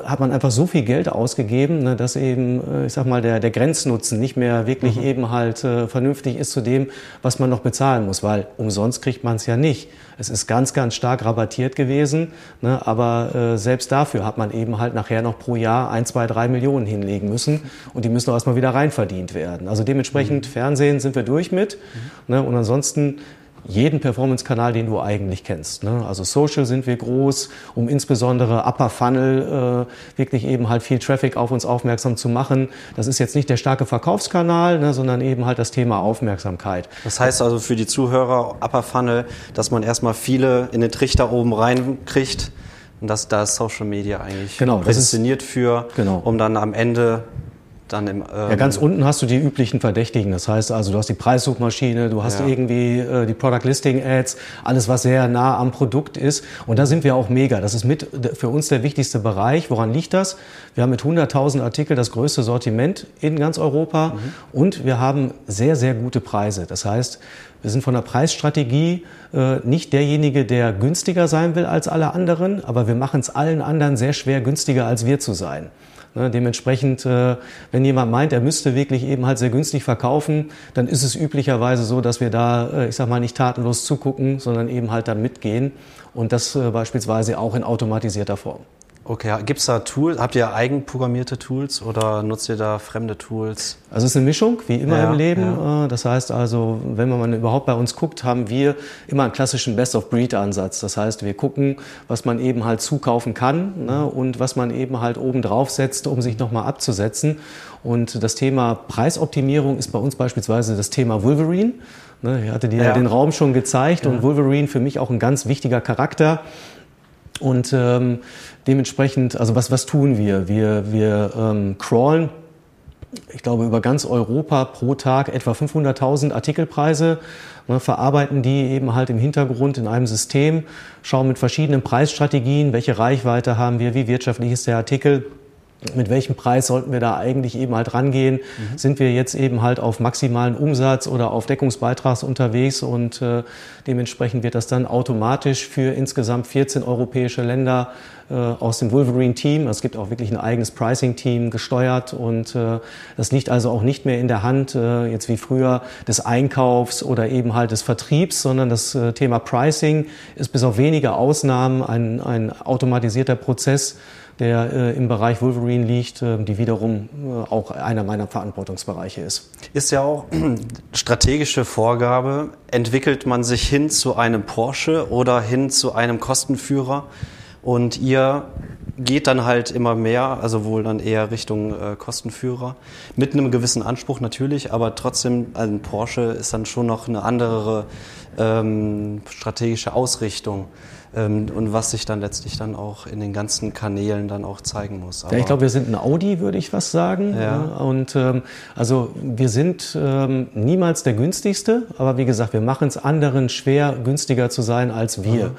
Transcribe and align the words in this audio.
hat 0.05 0.19
man 0.19 0.33
einfach 0.33 0.51
so 0.51 0.67
viel 0.67 0.83
Geld 0.83 1.09
ausgegeben, 1.09 1.83
ne, 1.83 1.95
dass 1.95 2.17
eben, 2.17 2.61
äh, 2.69 2.87
ich 2.87 2.93
sag 2.93 3.07
mal, 3.07 3.23
der, 3.23 3.39
der 3.39 3.51
Grenznutzen 3.51 4.19
nicht 4.19 4.37
mehr 4.37 4.67
wirklich 4.67 4.97
mhm. 4.97 5.05
eben 5.05 5.31
halt 5.31 5.63
äh, 5.63 5.87
vernünftig 5.87 6.37
ist 6.37 6.53
zu 6.53 6.61
dem, 6.61 6.89
was 7.23 7.39
man 7.39 7.51
noch 7.51 7.61
bezahlen 7.61 8.07
muss, 8.07 8.23
weil 8.23 8.47
umsonst 8.57 9.03
kriegt 9.03 9.23
man 9.23 9.37
es 9.37 9.47
ja 9.47 9.57
nicht. 9.57 9.89
Es 10.19 10.29
ist 10.29 10.47
ganz, 10.47 10.75
ganz 10.75 10.95
stark 10.95 11.25
rabattiert 11.25 11.77
gewesen, 11.77 12.33
ne, 12.61 12.87
aber 12.87 13.35
äh, 13.35 13.59
selbst 13.59 13.93
dafür 13.93 14.25
hat 14.25 14.39
man 14.39 14.51
eben 14.51 14.79
halt 14.79 14.95
nachher 14.95 15.23
noch 15.23 15.39
pro 15.39 15.57
Jahr 15.57 15.91
ein, 15.91 16.05
zwei, 16.05 16.27
drei 16.27 16.49
Millionen 16.49 16.87
hinlegen 16.87 17.29
müssen 17.29 17.63
und 17.95 18.05
die 18.05 18.09
müssen 18.09 18.31
auch 18.31 18.35
erstmal 18.35 18.57
wieder 18.57 18.71
reinverdient 18.71 19.35
werden. 19.35 19.69
Also 19.69 19.85
dementsprechend 19.85 20.47
mhm. 20.47 20.51
Fernsehen 20.51 21.01
sind 21.01 21.15
wir 21.15 21.23
durch 21.23 21.53
mit 21.53 21.79
mhm. 22.27 22.35
ne, 22.35 22.43
und 22.43 22.57
ansonsten 22.57 23.19
jeden 23.67 24.01
Performance-Kanal, 24.01 24.73
den 24.73 24.87
du 24.87 25.01
eigentlich 25.01 25.45
kennst. 25.45 25.85
Ne? 25.85 26.05
Also 26.07 26.25
Social 26.25 26.67
sind 26.67 26.87
wir 26.87 26.97
groß, 26.97 27.51
um 27.75 27.89
insbesondere 27.89 28.65
Upper 28.65 28.91
Funnel 28.91 29.87
äh, 29.87 30.19
wirklich 30.19 30.47
eben 30.47 30.69
halt 30.69 30.83
viel 30.83 30.99
Traffic 30.99 31.37
auf 31.37 31.51
uns 31.51 31.65
aufmerksam 31.65 32.17
zu 32.17 32.29
machen. 32.29 32.69
Das 32.97 33.07
ist 33.07 33.19
jetzt 33.19 33.35
nicht 33.35 33.51
der 33.51 33.57
starke 33.57 33.87
Verkaufskanal, 33.87 34.79
ne, 34.79 34.95
sondern 34.95 35.21
eben 35.21 35.47
halt 35.47 35.59
das 35.59 35.71
Thema 35.71 36.01
Aufmerksamkeit. 36.01 36.89
Das 37.05 37.21
heißt 37.21 37.43
also 37.43 37.59
für 37.59 37.77
die 37.77 37.87
Zuhörer 37.87 38.57
Upper 38.61 38.83
Funnel, 38.83 39.27
dass 39.55 39.71
man 39.71 39.83
erstmal 39.83 40.15
viele 40.15 40.69
in 40.73 40.81
den 40.81 40.91
Trichter 40.91 41.33
oben 41.33 41.53
reinkriegt. 41.53 42.53
Und 43.01 43.09
dass 43.09 43.29
da 43.29 43.47
Social 43.47 43.87
Media 43.87 44.21
eigentlich 44.21 44.59
genau, 44.59 44.77
prädestiniert 44.79 45.43
für, 45.43 45.89
genau. 45.97 46.21
um 46.23 46.37
dann 46.37 46.59
am 46.59 46.75
Ende 46.75 47.25
dann 47.93 48.07
im, 48.07 48.23
ähm 48.23 48.51
ja, 48.51 48.55
ganz 48.57 48.77
unten 48.77 49.05
hast 49.05 49.23
du 49.23 49.27
die 49.27 49.37
üblichen 49.37 49.81
Verdächtigen. 49.81 50.33
Das 50.33 50.49
heißt 50.49 50.73
also, 50.73 50.93
du 50.93 50.99
hast 50.99 51.09
die 51.09 51.15
Preissuchmaschine, 51.15 52.09
du 52.09 52.23
hast 52.23 52.41
ja. 52.41 52.47
irgendwie 52.47 52.99
äh, 52.99 53.27
die 53.27 53.35
Product 53.35 53.65
Listing 53.65 54.03
Ads, 54.05 54.37
alles 54.65 54.89
was 54.89 55.03
sehr 55.03 55.29
nah 55.29 55.59
am 55.59 55.71
Produkt 55.71 56.17
ist. 56.17 56.45
Und 56.67 56.79
da 56.79 56.87
sind 56.87 57.05
wir 57.05 57.15
auch 57.15 57.29
mega. 57.29 57.61
Das 57.61 57.75
ist 57.75 57.85
mit 57.85 58.07
für 58.35 58.49
uns 58.49 58.69
der 58.69 58.83
wichtigste 58.83 59.19
Bereich. 59.19 59.71
Woran 59.71 59.93
liegt 59.93 60.15
das? 60.15 60.37
Wir 60.75 60.83
haben 60.83 60.91
mit 60.91 61.03
100.000 61.03 61.63
Artikeln 61.63 61.97
das 61.97 62.11
größte 62.11 62.43
Sortiment 62.43 63.07
in 63.21 63.39
ganz 63.39 63.59
Europa 63.59 64.15
mhm. 64.15 64.19
und 64.53 64.85
wir 64.85 64.99
haben 64.99 65.33
sehr, 65.47 65.77
sehr 65.77 65.95
gute 65.95 66.21
Preise. 66.21 66.67
Das 66.67 66.85
heißt, 66.85 67.21
wir 67.63 67.71
sind 67.71 67.83
von 67.83 67.95
der 67.95 68.01
Preisstrategie 68.01 69.05
äh, 69.35 69.57
nicht 69.65 69.93
derjenige, 69.93 70.45
der 70.45 70.73
günstiger 70.73 71.29
sein 71.29 71.55
will 71.55 71.67
als 71.67 71.89
alle 71.89 72.15
anderen, 72.15 72.65
aber 72.65 72.87
wir 72.87 72.95
machen 72.95 73.21
es 73.21 73.29
allen 73.31 73.61
anderen 73.61 73.97
sehr 73.97 74.13
schwer, 74.13 74.41
günstiger 74.41 74.87
als 74.87 75.05
wir 75.05 75.21
zu 75.21 75.35
sein. 75.35 75.71
Ne, 76.13 76.29
dementsprechend, 76.29 77.07
äh, 77.07 77.37
wenn 77.71 77.85
jemand 77.85 78.11
meint, 78.11 78.33
er 78.33 78.41
müsste 78.41 78.75
wirklich 78.75 79.05
eben 79.05 79.27
halt 79.27 79.39
sehr 79.39 79.51
günstig 79.51 79.85
verkaufen, 79.85 80.51
dann 80.75 80.89
ist 80.89 81.05
es 81.05 81.15
üblicherweise 81.15 81.85
so, 81.85 82.01
dass 82.01 82.21
wir 82.21 82.31
da, 82.31 82.69
äh, 82.69 82.89
ich 82.89 82.97
sag 82.97 83.09
mal, 83.09 83.21
nicht 83.21 83.37
tatenlos 83.37 83.85
zugucken, 83.85 84.41
sondern 84.41 84.69
eben 84.69 84.91
halt 84.91 85.07
dann 85.07 85.23
mitgehen 85.23 85.71
und 86.13 86.33
das 86.33 86.57
äh, 86.57 86.71
beispielsweise 86.73 87.39
auch 87.39 87.55
in 87.55 87.63
automatisierter 87.63 88.37
Form. 88.37 88.61
Okay, 89.11 89.37
gibt 89.45 89.59
es 89.59 89.67
da 89.67 89.81
Tools? 89.81 90.21
Habt 90.21 90.37
ihr 90.37 90.55
eigenprogrammierte 90.55 91.37
Tools 91.37 91.83
oder 91.83 92.23
nutzt 92.23 92.49
ihr 92.49 92.55
da 92.55 92.79
fremde 92.79 93.19
Tools? 93.19 93.77
Also 93.91 94.05
es 94.05 94.13
ist 94.13 94.17
eine 94.17 94.25
Mischung, 94.25 94.63
wie 94.69 94.77
immer 94.77 94.99
ja, 94.99 95.11
im 95.11 95.19
Leben. 95.19 95.43
Ja. 95.43 95.87
Äh, 95.87 95.89
das 95.89 96.05
heißt 96.05 96.31
also, 96.31 96.81
wenn 96.85 97.09
man 97.09 97.35
überhaupt 97.35 97.67
bei 97.67 97.75
uns 97.75 97.97
guckt, 97.97 98.23
haben 98.23 98.49
wir 98.49 98.77
immer 99.09 99.25
einen 99.25 99.33
klassischen 99.33 99.75
Best-of-Breed-Ansatz. 99.75 100.79
Das 100.79 100.97
heißt, 100.97 101.25
wir 101.25 101.35
gucken, 101.35 101.79
was 102.07 102.25
man 102.25 102.39
eben 102.39 102.65
halt 102.65 102.83
zukaufen 102.83 103.35
kann 103.35 103.87
ne, 103.87 104.07
und 104.07 104.39
was 104.39 104.55
man 104.55 104.71
eben 104.71 105.01
halt 105.01 105.19
oben 105.19 105.43
drauf 105.43 105.71
setzt, 105.71 106.07
um 106.07 106.23
sich 106.23 106.39
nochmal 106.39 106.67
abzusetzen. 106.67 107.41
Und 107.83 108.23
das 108.23 108.37
Thema 108.37 108.77
Preisoptimierung 108.77 109.77
ist 109.77 109.89
bei 109.89 109.99
uns 109.99 110.15
beispielsweise 110.15 110.77
das 110.77 110.91
Thema 110.91 111.25
Wolverine. 111.25 111.73
Ne, 112.23 112.45
ich 112.45 112.53
hatte 112.53 112.69
dir 112.69 112.85
ja. 112.85 112.93
den 112.93 113.07
Raum 113.07 113.33
schon 113.33 113.55
gezeigt 113.55 114.07
und 114.07 114.23
Wolverine 114.23 114.69
für 114.69 114.79
mich 114.79 115.01
auch 115.01 115.11
ein 115.11 115.19
ganz 115.19 115.47
wichtiger 115.47 115.81
Charakter. 115.81 116.43
Und 117.41 117.73
ähm, 117.73 118.21
dementsprechend, 118.71 119.39
also 119.39 119.57
was, 119.57 119.71
was 119.71 119.85
tun 119.85 120.17
wir? 120.17 120.47
Wir, 120.47 120.93
wir 120.93 121.33
ähm, 121.37 121.77
crawlen, 121.77 122.31
ich 123.35 123.43
glaube, 123.43 123.65
über 123.65 123.81
ganz 123.81 124.05
Europa 124.05 124.65
pro 124.65 124.95
Tag 124.95 125.29
etwa 125.29 125.51
500.000 125.51 126.33
Artikelpreise, 126.33 127.19
ne, 127.67 127.81
verarbeiten 127.81 128.43
die 128.43 128.71
eben 128.71 128.95
halt 128.95 129.11
im 129.11 129.19
Hintergrund 129.19 129.77
in 129.77 129.89
einem 129.89 130.07
System, 130.07 130.63
schauen 131.03 131.27
mit 131.27 131.39
verschiedenen 131.39 131.83
Preisstrategien, 131.83 132.73
welche 132.73 132.97
Reichweite 132.97 133.59
haben 133.59 133.81
wir, 133.81 133.95
wie 133.95 134.07
wirtschaftlich 134.07 134.53
ist 134.53 134.69
der 134.69 134.77
Artikel 134.77 135.27
mit 135.95 136.11
welchem 136.11 136.35
Preis 136.35 136.67
sollten 136.67 136.93
wir 136.93 137.01
da 137.01 137.17
eigentlich 137.17 137.57
eben 137.57 137.75
halt 137.75 137.95
rangehen? 137.95 138.37
Mhm. 138.37 138.79
Sind 138.79 138.99
wir 138.99 139.13
jetzt 139.13 139.35
eben 139.35 139.63
halt 139.63 139.81
auf 139.81 139.99
maximalen 140.01 140.55
Umsatz 140.55 141.07
oder 141.07 141.31
auf 141.31 141.47
Deckungsbeitrags 141.47 142.23
unterwegs 142.23 142.83
und 142.83 143.23
äh, 143.23 143.43
dementsprechend 143.87 144.43
wird 144.43 144.55
das 144.55 144.67
dann 144.67 144.87
automatisch 144.87 145.67
für 145.67 145.93
insgesamt 145.93 146.47
14 146.47 146.83
europäische 146.83 147.43
Länder 147.43 147.93
äh, 148.31 148.35
aus 148.35 148.79
dem 148.79 148.93
Wolverine-Team. 148.93 149.67
Es 149.69 149.81
gibt 149.81 149.97
auch 149.97 150.11
wirklich 150.11 150.31
ein 150.31 150.37
eigenes 150.37 150.71
Pricing-Team 150.71 151.51
gesteuert 151.51 152.13
und 152.13 152.55
äh, 152.55 152.79
das 153.17 153.33
liegt 153.33 153.49
also 153.49 153.71
auch 153.71 153.83
nicht 153.83 154.05
mehr 154.05 154.21
in 154.21 154.29
der 154.29 154.43
Hand, 154.43 154.75
äh, 154.75 155.07
jetzt 155.07 155.29
wie 155.29 155.37
früher, 155.37 155.83
des 156.07 156.21
Einkaufs 156.21 157.03
oder 157.03 157.29
eben 157.29 157.55
halt 157.55 157.71
des 157.71 157.83
Vertriebs, 157.83 158.43
sondern 158.43 158.69
das 158.69 158.95
äh, 158.95 159.15
Thema 159.15 159.39
Pricing 159.39 160.07
ist 160.37 160.51
bis 160.51 160.63
auf 160.63 160.79
wenige 160.79 161.15
Ausnahmen 161.15 161.83
ein, 161.83 162.21
ein 162.21 162.53
automatisierter 162.53 163.35
Prozess, 163.35 163.97
der 164.41 164.73
äh, 164.73 164.97
im 164.97 165.07
Bereich 165.07 165.43
Wolverine 165.43 165.85
liegt, 165.85 166.23
äh, 166.23 166.43
die 166.43 166.59
wiederum 166.59 167.09
äh, 167.13 167.51
auch 167.51 167.71
einer 167.71 168.03
meiner 168.03 168.27
Verantwortungsbereiche 168.27 169.21
ist. 169.21 169.51
Ist 169.75 169.91
ja 169.93 170.01
auch 170.01 170.25
strategische 170.93 171.65
Vorgabe. 171.65 172.51
Entwickelt 172.71 173.27
man 173.27 173.45
sich 173.45 173.69
hin 173.69 173.91
zu 173.91 174.17
einem 174.17 174.43
Porsche 174.43 175.11
oder 175.11 175.41
hin 175.41 175.71
zu 175.71 175.95
einem 175.95 176.19
Kostenführer? 176.19 177.07
Und 177.63 178.01
ihr 178.01 178.47
geht 178.97 179.27
dann 179.27 179.45
halt 179.45 179.71
immer 179.71 179.95
mehr, 179.95 180.39
also 180.43 180.65
wohl 180.65 180.83
dann 180.83 180.99
eher 180.99 181.31
Richtung 181.31 181.73
äh, 181.73 181.97
Kostenführer, 181.97 182.77
mit 183.17 183.35
einem 183.35 183.51
gewissen 183.51 183.83
Anspruch 183.83 184.21
natürlich, 184.21 184.73
aber 184.73 184.95
trotzdem, 184.95 185.49
ein 185.55 185.81
Porsche 185.81 186.23
ist 186.23 186.55
dann 186.55 186.65
schon 186.65 186.87
noch 186.87 187.09
eine 187.09 187.23
andere 187.23 187.85
ähm, 188.39 189.23
strategische 189.29 189.93
Ausrichtung 189.93 190.67
und 191.13 191.73
was 191.73 191.91
sich 191.91 192.05
dann 192.05 192.21
letztlich 192.21 192.57
dann 192.57 192.77
auch 192.77 193.07
in 193.07 193.19
den 193.19 193.33
ganzen 193.33 193.73
Kanälen 193.73 194.29
dann 194.29 194.45
auch 194.45 194.61
zeigen 194.61 195.01
muss. 195.01 195.25
Aber 195.25 195.35
ja, 195.35 195.41
ich 195.41 195.47
glaube, 195.47 195.63
wir 195.63 195.71
sind 195.71 195.89
ein 195.89 195.97
Audi, 195.97 196.39
würde 196.39 196.57
ich 196.57 196.73
was 196.73 196.93
sagen. 196.93 197.35
Ja. 197.37 197.57
Und 197.63 198.15
ähm, 198.15 198.43
also 198.77 199.11
wir 199.21 199.49
sind 199.49 199.99
ähm, 200.01 200.49
niemals 200.55 201.03
der 201.03 201.15
günstigste, 201.15 201.87
aber 201.99 202.17
wie 202.17 202.27
gesagt, 202.27 202.53
wir 202.53 202.61
machen 202.61 202.87
es 202.87 202.97
anderen 202.97 203.49
schwer, 203.49 203.97
günstiger 204.05 204.51
zu 204.51 204.63
sein 204.63 204.93
als 204.93 205.25
wir. 205.25 205.49
Mhm. 205.49 205.55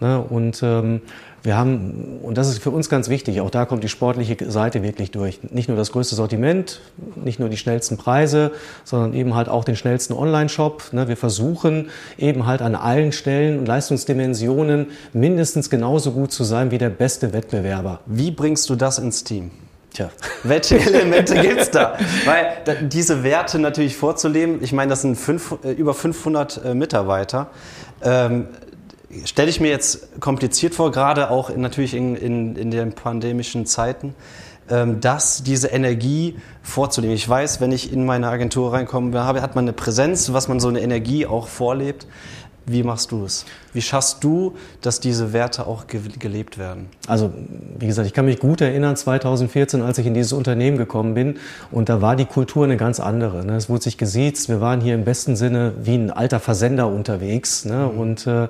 Ne? 0.00 0.20
Und 0.20 0.62
ähm, 0.64 1.02
wir 1.42 1.56
haben, 1.56 2.18
und 2.22 2.36
das 2.36 2.48
ist 2.48 2.62
für 2.62 2.70
uns 2.70 2.88
ganz 2.88 3.08
wichtig, 3.08 3.40
auch 3.40 3.50
da 3.50 3.64
kommt 3.64 3.84
die 3.84 3.88
sportliche 3.88 4.36
Seite 4.50 4.82
wirklich 4.82 5.10
durch. 5.10 5.40
Nicht 5.50 5.68
nur 5.68 5.76
das 5.76 5.92
größte 5.92 6.16
Sortiment, 6.16 6.80
nicht 7.14 7.38
nur 7.38 7.48
die 7.48 7.56
schnellsten 7.56 7.96
Preise, 7.96 8.52
sondern 8.84 9.14
eben 9.14 9.34
halt 9.34 9.48
auch 9.48 9.64
den 9.64 9.76
schnellsten 9.76 10.12
Online-Shop. 10.12 10.92
Ne, 10.92 11.08
wir 11.08 11.16
versuchen 11.16 11.90
eben 12.18 12.46
halt 12.46 12.62
an 12.62 12.74
allen 12.74 13.12
Stellen 13.12 13.58
und 13.58 13.66
Leistungsdimensionen 13.66 14.86
mindestens 15.12 15.70
genauso 15.70 16.12
gut 16.12 16.32
zu 16.32 16.44
sein 16.44 16.70
wie 16.70 16.78
der 16.78 16.90
beste 16.90 17.32
Wettbewerber. 17.32 18.00
Wie 18.06 18.30
bringst 18.30 18.68
du 18.68 18.74
das 18.74 18.98
ins 18.98 19.24
Team? 19.24 19.50
Tja, 19.96 20.10
welche 20.42 20.78
Elemente 20.78 21.34
gibt 21.40 21.58
es 21.58 21.70
da? 21.70 21.96
Weil 22.26 22.58
da, 22.66 22.74
diese 22.74 23.22
Werte 23.22 23.58
natürlich 23.58 23.96
vorzuleben, 23.96 24.62
ich 24.62 24.72
meine, 24.72 24.90
das 24.90 25.02
sind 25.02 25.16
fünf, 25.16 25.56
äh, 25.64 25.72
über 25.72 25.94
500 25.94 26.64
äh, 26.64 26.74
Mitarbeiter. 26.74 27.46
Ähm, 28.02 28.48
stelle 29.24 29.50
ich 29.50 29.60
mir 29.60 29.68
jetzt 29.68 30.20
kompliziert 30.20 30.74
vor, 30.74 30.90
gerade 30.90 31.30
auch 31.30 31.50
in, 31.50 31.60
natürlich 31.60 31.94
in, 31.94 32.16
in, 32.16 32.56
in 32.56 32.70
den 32.70 32.92
pandemischen 32.92 33.66
Zeiten, 33.66 34.14
ähm, 34.68 35.00
dass 35.00 35.42
diese 35.42 35.68
Energie 35.68 36.36
vorzunehmen. 36.62 37.14
Ich 37.14 37.28
weiß, 37.28 37.60
wenn 37.60 37.72
ich 37.72 37.92
in 37.92 38.04
meine 38.04 38.28
Agentur 38.28 38.72
reinkomme, 38.72 39.22
habe, 39.22 39.42
hat 39.42 39.54
man 39.54 39.64
eine 39.64 39.72
Präsenz, 39.72 40.32
was 40.32 40.48
man 40.48 40.60
so 40.60 40.68
eine 40.68 40.80
Energie 40.80 41.26
auch 41.26 41.48
vorlebt. 41.48 42.06
Wie 42.66 42.82
machst 42.82 43.12
du 43.12 43.24
es? 43.24 43.44
Wie 43.76 43.82
schaffst 43.82 44.24
du, 44.24 44.54
dass 44.80 45.00
diese 45.00 45.34
Werte 45.34 45.66
auch 45.66 45.84
gelebt 45.86 46.56
werden? 46.56 46.88
Also, 47.06 47.30
wie 47.78 47.86
gesagt, 47.86 48.06
ich 48.06 48.14
kann 48.14 48.24
mich 48.24 48.38
gut 48.38 48.62
erinnern, 48.62 48.96
2014, 48.96 49.82
als 49.82 49.98
ich 49.98 50.06
in 50.06 50.14
dieses 50.14 50.32
Unternehmen 50.32 50.78
gekommen 50.78 51.12
bin, 51.12 51.36
und 51.70 51.90
da 51.90 52.00
war 52.00 52.16
die 52.16 52.24
Kultur 52.24 52.64
eine 52.64 52.78
ganz 52.78 53.00
andere. 53.00 53.44
Ne? 53.44 53.54
Es 53.54 53.68
wurde 53.68 53.82
sich 53.82 53.98
gesiezt, 53.98 54.48
wir 54.48 54.62
waren 54.62 54.80
hier 54.80 54.94
im 54.94 55.04
besten 55.04 55.36
Sinne 55.36 55.74
wie 55.82 55.94
ein 55.94 56.10
alter 56.10 56.40
Versender 56.40 56.86
unterwegs. 56.86 57.66
Ne? 57.66 57.90
Mhm. 57.92 58.00
Und 58.00 58.26
äh, 58.26 58.48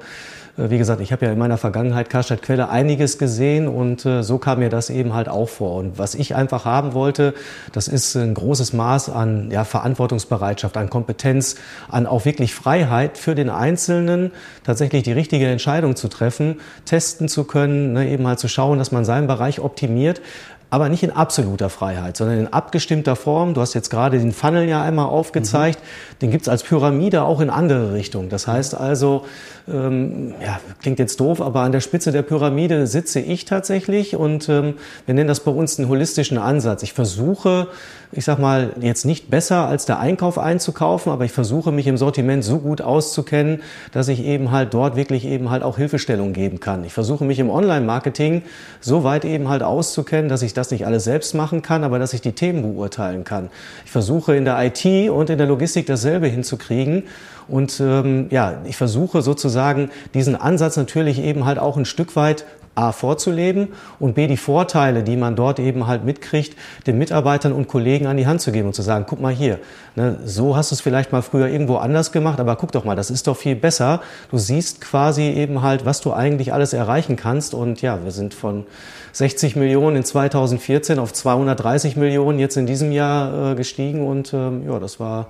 wie 0.59 0.79
gesagt, 0.79 1.03
ich 1.03 1.13
habe 1.13 1.27
ja 1.27 1.33
in 1.33 1.39
meiner 1.39 1.59
Vergangenheit 1.59 2.09
Karstadt 2.09 2.41
Quelle 2.41 2.71
einiges 2.71 3.19
gesehen 3.19 3.69
und 3.69 4.07
äh, 4.07 4.23
so 4.23 4.39
kam 4.39 4.61
mir 4.61 4.71
das 4.71 4.89
eben 4.89 5.13
halt 5.13 5.29
auch 5.29 5.51
vor. 5.51 5.77
Und 5.77 5.99
was 5.99 6.15
ich 6.15 6.35
einfach 6.35 6.65
haben 6.65 6.95
wollte, 6.95 7.35
das 7.73 7.89
ist 7.89 8.17
ein 8.17 8.33
großes 8.33 8.73
Maß 8.73 9.11
an 9.11 9.51
ja, 9.51 9.65
Verantwortungsbereitschaft, 9.65 10.79
an 10.79 10.89
Kompetenz, 10.89 11.57
an 11.89 12.07
auch 12.07 12.25
wirklich 12.25 12.55
Freiheit 12.55 13.19
für 13.19 13.35
den 13.35 13.51
Einzelnen, 13.51 14.33
tatsächlich 14.65 15.03
die 15.03 15.13
richtige 15.17 15.47
Entscheidung 15.49 15.97
zu 15.97 16.09
treffen, 16.09 16.61
testen 16.85 17.29
zu 17.29 17.45
können, 17.45 17.95
ne, 17.95 18.09
eben 18.09 18.27
halt 18.27 18.39
zu 18.39 18.49
schauen, 18.49 18.79
dass 18.79 18.93
man 18.93 19.05
seinen 19.05 19.27
Bereich 19.27 19.59
optimiert 19.61 20.21
aber 20.69 20.89
nicht 20.89 21.03
in 21.03 21.13
absoluter 21.13 21.71
Freiheit, 21.71 22.17
sondern 22.17 22.41
in 22.41 22.53
abgestimmter 22.53 23.15
Form. 23.15 23.55
Du 23.55 23.61
hast 23.61 23.75
jetzt 23.75 23.89
gerade 23.89 24.19
den 24.19 24.33
Funnel 24.33 24.69
ja 24.69 24.83
einmal 24.83 25.07
aufgezeigt. 25.07 25.79
Mhm. 25.79 26.19
Den 26.23 26.31
gibt's 26.33 26.49
als 26.49 26.65
Pyramide 26.65 27.23
auch 27.23 27.41
in 27.41 27.51
andere 27.51 27.93
Richtungen. 27.93 28.29
Das 28.31 28.49
heißt 28.49 28.75
also, 28.75 29.25
ähm, 29.69 30.35
ja, 30.43 30.59
klingt 30.83 30.99
jetzt 30.99 31.21
doof, 31.21 31.41
aber 31.41 31.61
an 31.61 31.71
der 31.71 31.81
Spitze 31.81 32.11
der 32.11 32.23
Pyramide 32.23 32.87
sitze 32.89 33.21
ich 33.21 33.45
tatsächlich 33.45 34.17
und 34.17 34.49
ähm, 34.49 34.75
wir 35.07 35.15
nennen 35.15 35.29
das 35.29 35.41
bei 35.41 35.53
uns 35.53 35.79
einen 35.79 35.89
holistischen 35.89 36.37
Ansatz. 36.37 36.83
Ich 36.83 36.93
versuche, 36.93 37.69
ich 38.17 38.25
sag 38.25 38.39
mal, 38.39 38.73
jetzt 38.81 39.05
nicht 39.05 39.31
besser 39.31 39.69
als 39.69 39.85
der 39.85 40.01
Einkauf 40.01 40.39
einzukaufen, 40.39 41.13
aber 41.13 41.27
ich 41.27 41.33
versuche 41.33 41.71
mich 41.71 41.87
im 41.87 41.99
Sortiment 41.99 42.43
so 42.43 42.59
gut 42.59 42.81
auszukennen, 42.81 43.61
dass 43.93 44.09
ich 44.09 44.25
eben 44.25 44.51
halt 44.51 44.73
dort 44.73 44.97
wirklich 44.97 45.27
eben 45.27 45.51
halt 45.51 45.63
auch 45.63 45.77
Hilfestellung 45.77 46.33
geben 46.33 46.59
kann. 46.59 46.85
Ich 46.85 46.95
versuche 46.95 47.25
mich 47.25 47.39
im 47.39 47.51
Online-Marketing 47.51 48.43
so 48.81 49.05
weit 49.05 49.27
eben 49.27 49.51
halt 49.51 49.63
auszukennen, 49.63 50.31
dass 50.31 50.41
ich 50.41 50.55
das 50.55 50.71
nicht 50.71 50.87
alles 50.87 51.05
selbst 51.05 51.35
machen 51.35 51.61
kann, 51.61 51.85
aber 51.85 51.99
dass 51.99 52.15
ich 52.15 52.23
die 52.23 52.33
Themen 52.33 52.63
beurteilen 52.63 53.25
kann. 53.25 53.51
Ich 53.85 53.91
versuche 53.91 54.35
in 54.35 54.47
der 54.47 54.65
IT 54.65 55.11
und 55.11 55.29
in 55.29 55.37
der 55.37 55.47
Logistik 55.47 55.85
dasselbe 55.85 56.27
hinzukriegen. 56.27 57.03
Und 57.49 57.81
ähm, 57.81 58.27
ja, 58.31 58.59
ich 58.65 58.77
versuche 58.77 59.23
sozusagen 59.23 59.91
diesen 60.15 60.37
Ansatz 60.37 60.77
natürlich 60.77 61.21
eben 61.21 61.45
halt 61.45 61.59
auch 61.59 61.77
ein 61.77 61.85
Stück 61.85 62.17
weit 62.17 62.45
A 62.77 62.93
vorzuleben 62.93 63.69
und 63.99 64.15
B 64.15 64.27
die 64.27 64.37
Vorteile, 64.37 65.03
die 65.03 65.17
man 65.17 65.35
dort 65.35 65.59
eben 65.59 65.87
halt 65.87 66.05
mitkriegt, 66.05 66.59
den 66.87 66.99
Mitarbeitern 66.99 67.53
und 67.53 67.69
Kollegen 67.69 68.07
an 68.07 68.19
die 68.19 68.27
Hand 68.27 68.43
zu 68.43 68.53
geben 68.53 68.67
und 68.69 68.75
zu 68.75 68.83
sagen, 68.83 69.07
guck 69.09 69.19
mal 69.19 69.33
hier, 69.33 69.59
ne, 69.95 70.19
so 70.27 70.57
hast 70.57 70.71
du 70.71 70.75
es 70.75 70.83
vielleicht 70.83 71.11
mal 71.11 71.23
früher 71.23 71.49
irgendwo 71.49 71.77
anders 71.77 72.13
gemacht, 72.13 72.39
aber 72.39 72.55
guck 72.57 72.73
doch 72.73 72.85
mal, 72.85 72.95
das 72.95 73.11
ist 73.11 73.29
doch 73.29 73.37
viel 73.37 73.57
besser. 73.57 74.03
Du 74.31 74.37
siehst 74.37 74.83
quasi 74.83 75.23
eben 75.23 75.63
halt, 75.63 75.87
was 75.87 76.03
du 76.03 76.13
eigentlich 76.13 76.53
alles 76.53 76.75
erreichen 76.75 77.17
kannst 77.17 77.55
und 77.55 77.81
ja, 77.81 78.05
wir 78.05 78.11
sind 78.11 78.35
von 78.35 78.67
60 79.13 79.57
Millionen 79.57 79.97
in 79.97 80.05
2014 80.05 80.99
auf 80.99 81.15
230 81.15 81.97
Millionen 81.97 82.39
jetzt 82.39 82.59
in 82.59 82.67
diesem 82.67 82.93
Jahr 82.93 83.53
äh, 83.53 83.55
gestiegen 83.55 84.07
und 84.07 84.35
ähm, 84.35 84.69
ja, 84.69 84.79
das 84.79 85.01
war 85.01 85.29